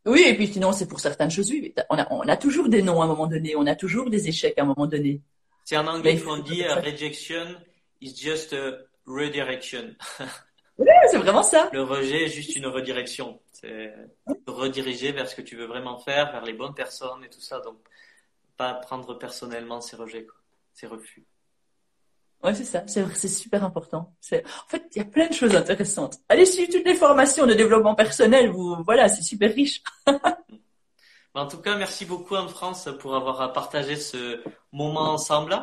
[0.07, 1.75] oui, et puis sinon, c'est pour certaines choses, oui.
[1.91, 4.29] On a, on a toujours des noms à un moment donné, on a toujours des
[4.29, 5.21] échecs à un moment donné.
[5.65, 7.57] C'est en anglais qu'on dit rejection
[8.01, 9.95] is just a redirection.
[10.77, 11.71] Oui, c'est vraiment ça.
[11.73, 13.41] Le rejet est juste une redirection.
[13.53, 13.95] C'est
[14.49, 17.61] rediriger vers ce que tu veux vraiment faire, vers les bonnes personnes et tout ça.
[17.61, 17.77] Donc,
[18.57, 20.35] pas prendre personnellement ces rejets, quoi,
[20.73, 21.25] ces refus.
[22.45, 22.85] Ouais, c'est ça.
[22.87, 24.15] C'est super important.
[24.21, 26.19] C'est, en fait, il y a plein de choses intéressantes.
[26.29, 28.51] Allez suivre toutes les formations de développement personnel.
[28.51, 29.83] Vous, voilà, c'est super riche.
[31.35, 34.43] en tout cas, merci beaucoup Anne-France pour avoir partagé ce
[34.73, 35.59] moment ensemble.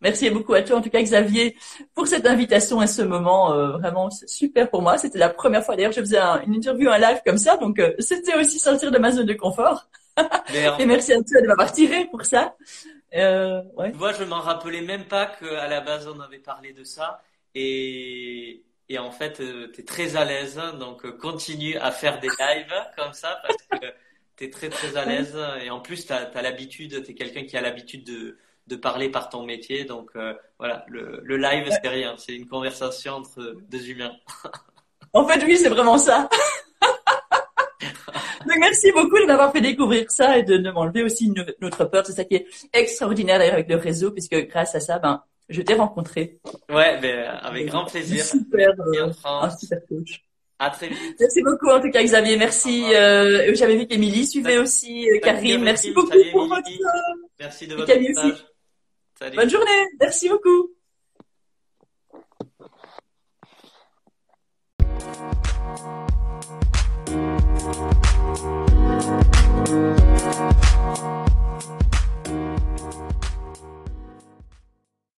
[0.00, 1.56] Merci beaucoup à toi, en tout cas Xavier,
[1.94, 4.96] pour cette invitation et ce moment euh, vraiment super pour moi.
[4.96, 7.94] C'était la première fois d'ailleurs je faisais une interview, un live comme ça, donc euh,
[7.98, 9.88] c'était aussi sortir de ma zone de confort.
[10.78, 12.54] et merci à toi de m'avoir tiré pour ça.
[13.14, 13.90] Euh, ouais.
[13.90, 17.22] Tu vois, je m'en rappelais même pas qu'à la base on avait parlé de ça
[17.54, 22.28] et et en fait euh, tu es très à l'aise, donc continue à faire des
[22.28, 23.86] lives comme ça parce que
[24.36, 27.14] tu es très très à l'aise et en plus tu as, as l'habitude, tu es
[27.14, 28.36] quelqu'un qui a l'habitude de
[28.68, 29.84] de parler par ton métier.
[29.84, 34.12] Donc euh, voilà, le, le live, c'est rien, c'est une conversation entre deux humains.
[35.12, 36.28] en fait, oui, c'est vraiment ça.
[38.46, 42.06] Donc merci beaucoup de m'avoir fait découvrir ça et de, de m'enlever aussi notre peur.
[42.06, 45.62] C'est ça qui est extraordinaire d'ailleurs avec le réseau, puisque grâce à ça, ben, je
[45.62, 46.38] t'ai rencontré.
[46.68, 48.24] Ouais, ben, avec grand plaisir.
[48.24, 50.24] Super, euh, un super coach.
[50.60, 51.16] À très vite.
[51.20, 52.36] Merci beaucoup en tout cas Xavier.
[52.36, 52.84] Merci.
[52.92, 55.08] Euh, J'avais vu qu'Emilie suivait aussi.
[55.08, 56.68] Euh, Karim, merci beaucoup pour votre.
[57.38, 58.44] Merci de votre message.
[59.34, 59.86] Bonne journée.
[60.00, 60.77] Merci beaucoup.